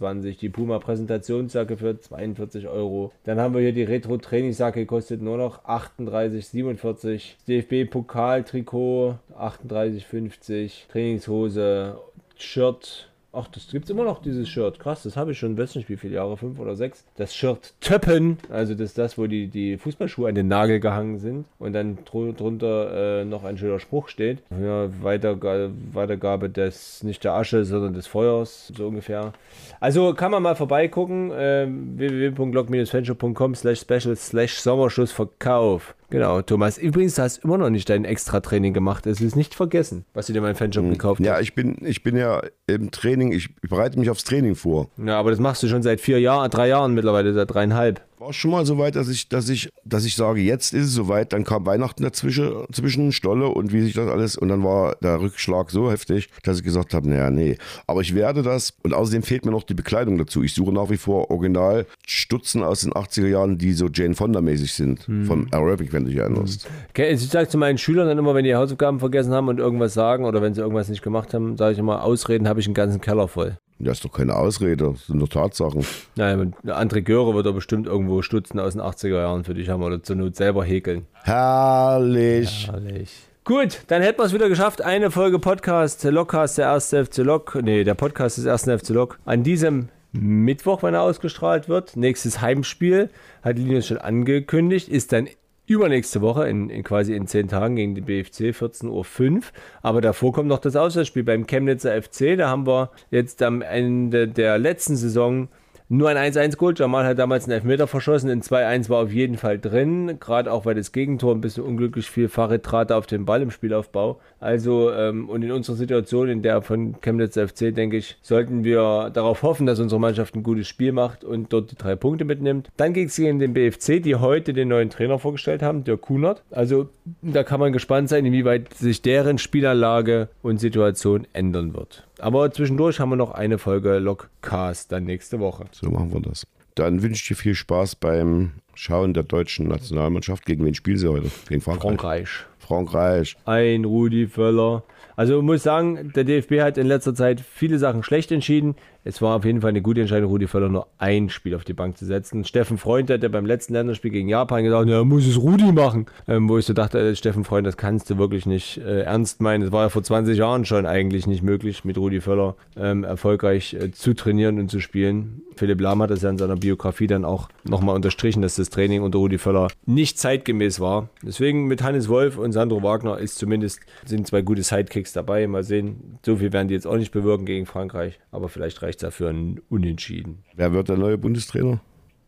[0.40, 3.12] Die Puma Präsentationsjacke für 42 Euro.
[3.22, 7.36] Dann haben wir hier die Retro-Trainingsjacke, kostet nur noch 38,47.
[7.46, 10.88] DFB-Pokal-Trikot 38,50.
[10.90, 11.96] Trainingshose,
[12.36, 14.80] Shirt Ach, das gibt es immer noch, dieses Shirt.
[14.80, 17.04] Krass, das habe ich schon, weiß nicht wie viele Jahre, fünf oder sechs.
[17.16, 21.18] Das Shirt Töppen, also das ist das, wo die, die Fußballschuhe an den Nagel gehangen
[21.18, 24.38] sind und dann drunter äh, noch ein schöner Spruch steht.
[24.50, 29.34] Ja, Weitergabe, Weitergabe des, nicht der Asche, sondern des Feuers, so ungefähr.
[29.78, 35.94] Also kann man mal vorbeigucken, äh, www.blog-fanshop.com slash special slash Sommerschussverkauf.
[36.10, 36.78] Genau, Thomas.
[36.78, 39.06] Übrigens, du hast immer noch nicht dein Extra-Training gemacht.
[39.06, 40.92] Es ist nicht vergessen, was du dir meinen Fanshop hm.
[40.92, 41.26] gekauft hast.
[41.26, 44.88] Ja, ich bin, ich bin ja im Training, ich bereite mich aufs Training vor.
[44.96, 48.32] Ja, aber das machst du schon seit vier Jahren, drei Jahren mittlerweile, seit dreieinhalb war
[48.32, 51.32] schon mal so weit, dass ich, dass ich, dass ich sage, jetzt ist es soweit.
[51.32, 54.36] Dann kam Weihnachten dazwischen, zwischen Stolle und wie sich das alles.
[54.36, 57.56] Und dann war der Rückschlag so heftig, dass ich gesagt habe, naja, nee.
[57.86, 58.74] Aber ich werde das.
[58.82, 60.42] Und außerdem fehlt mir noch die Bekleidung dazu.
[60.42, 64.72] Ich suche nach wie vor Original Stutzen aus den 80er Jahren, die so Jane Fonda-mäßig
[64.72, 65.06] sind.
[65.06, 65.24] Hm.
[65.24, 66.64] Vom Aerobic, wenn du dich erinnerst.
[66.64, 66.70] Hm.
[66.90, 69.94] Okay, ich sage zu meinen Schülern dann immer, wenn die Hausaufgaben vergessen haben und irgendwas
[69.94, 72.74] sagen oder wenn sie irgendwas nicht gemacht haben, sage ich immer, Ausreden habe ich einen
[72.74, 73.58] ganzen Keller voll.
[73.80, 75.84] Das ist doch keine Ausrede, das sind doch Tatsachen.
[76.16, 79.82] Nein, André Göre wird doch bestimmt irgendwo Stutzen aus den 80er Jahren für dich haben
[79.82, 81.06] oder zur Not selber häkeln.
[81.22, 82.68] Herrlich.
[82.68, 83.28] Herrlich.
[83.44, 84.82] Gut, dann hätten wir es wieder geschafft.
[84.82, 89.20] Eine Folge Podcast, Lockcast der erste FC Lok, nee, der Podcast des ersten FC Lok.
[89.24, 91.96] An diesem Mittwoch, wenn er ausgestrahlt wird.
[91.96, 93.10] Nächstes Heimspiel,
[93.42, 95.28] hat Linus schon angekündigt, ist dann
[95.68, 99.42] übernächste Woche, in, in, quasi in zehn Tagen gegen die BFC, 14.05 Uhr.
[99.82, 102.36] Aber davor kommt noch das Auswärtsspiel beim Chemnitzer FC.
[102.36, 105.48] Da haben wir jetzt am Ende der letzten Saison
[105.90, 106.78] nur ein 1-1 geholt.
[106.78, 108.28] Jamal hat damals einen Elfmeter verschossen.
[108.28, 110.18] In 2-1 war auf jeden Fall drin.
[110.20, 113.50] Gerade auch, weil das Gegentor ein bisschen unglücklich viel Farid trat auf den Ball im
[113.50, 114.20] Spielaufbau.
[114.40, 119.10] Also, ähm, und in unserer Situation, in der von Chemnitz FC, denke ich, sollten wir
[119.12, 122.68] darauf hoffen, dass unsere Mannschaft ein gutes Spiel macht und dort die drei Punkte mitnimmt.
[122.76, 126.42] Dann ging es gegen den BFC, die heute den neuen Trainer vorgestellt haben, der Kunert.
[126.50, 126.88] Also,
[127.22, 132.06] da kann man gespannt sein, inwieweit sich deren Spielanlage und Situation ändern wird.
[132.18, 135.66] Aber zwischendurch haben wir noch eine Folge Lockcast dann nächste Woche.
[135.72, 136.46] So machen wir das.
[136.74, 140.46] Dann wünsche ich dir viel Spaß beim Schauen der deutschen Nationalmannschaft.
[140.46, 141.28] Gegen wen spielen sie heute?
[141.48, 141.88] Gegen Frankreich.
[141.88, 142.46] Frankreich.
[142.68, 143.36] Frankreich.
[143.46, 144.84] Ein Rudi Völler.
[145.16, 148.76] Also muss sagen, der DFB hat in letzter Zeit viele Sachen schlecht entschieden.
[149.04, 151.72] Es war auf jeden Fall eine gute Entscheidung, Rudi Völler nur ein Spiel auf die
[151.72, 152.44] Bank zu setzen.
[152.44, 156.06] Steffen Freund hat ja beim letzten Länderspiel gegen Japan gesagt, ja, muss es Rudi machen.
[156.26, 159.40] Ähm, wo ich so dachte, äh, Steffen Freund, das kannst du wirklich nicht äh, ernst
[159.40, 159.62] meinen.
[159.62, 163.74] Es war ja vor 20 Jahren schon eigentlich nicht möglich, mit Rudi Völler ähm, erfolgreich
[163.74, 165.42] äh, zu trainieren und zu spielen.
[165.56, 169.02] Philipp Lahm hat das ja in seiner Biografie dann auch nochmal unterstrichen, dass das Training
[169.02, 171.08] unter Rudi Völler nicht zeitgemäß war.
[171.22, 175.46] Deswegen mit Hannes Wolf und Sandro Wagner ist zumindest, sind zwei gute Sidekicks dabei.
[175.46, 178.97] Mal sehen, so viel werden die jetzt auch nicht bewirken gegen Frankreich, aber vielleicht reicht
[178.98, 180.44] es dafür ein Unentschieden.
[180.54, 181.80] Wer wird der neue Bundestrainer?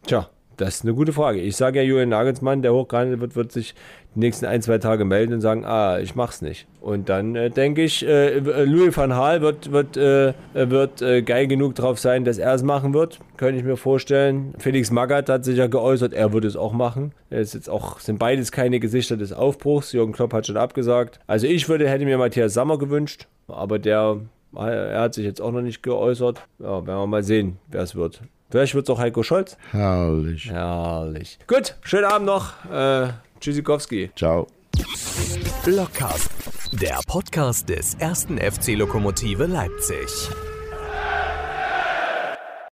[0.07, 0.29] Tja,
[0.61, 1.41] das ist eine gute Frage.
[1.41, 3.75] Ich sage ja, Julian Nagelsmann, der hochgehandelt wird, wird sich
[4.15, 6.67] die nächsten ein, zwei Tage melden und sagen, ah, ich mach's nicht.
[6.81, 11.47] Und dann äh, denke ich, äh, Louis van Gaal wird, wird, äh, wird äh, geil
[11.47, 13.21] genug drauf sein, dass er es machen wird.
[13.39, 14.55] Könnte ich mir vorstellen.
[14.59, 17.15] Felix Magath hat sich ja geäußert, er würde es auch machen.
[17.31, 19.93] Es ist auch, sind beides keine Gesichter des Aufbruchs.
[19.93, 21.21] Jürgen Klopp hat schon abgesagt.
[21.27, 24.21] Also ich würde, hätte mir Matthias Sammer gewünscht, aber der
[24.55, 26.41] er hat sich jetzt auch noch nicht geäußert.
[26.59, 28.21] Ja, werden wir mal sehen, wer es wird.
[28.51, 29.57] Vielleicht wird es auch Heiko Scholz.
[29.71, 30.51] Herrlich.
[30.51, 31.39] Herrlich.
[31.47, 32.65] Gut, schönen Abend noch.
[32.71, 34.11] Äh, Tschüssikowski.
[34.17, 34.49] Ciao.
[35.65, 36.31] Blockcast,
[36.73, 40.31] der Podcast des ersten FC Lokomotive Leipzig.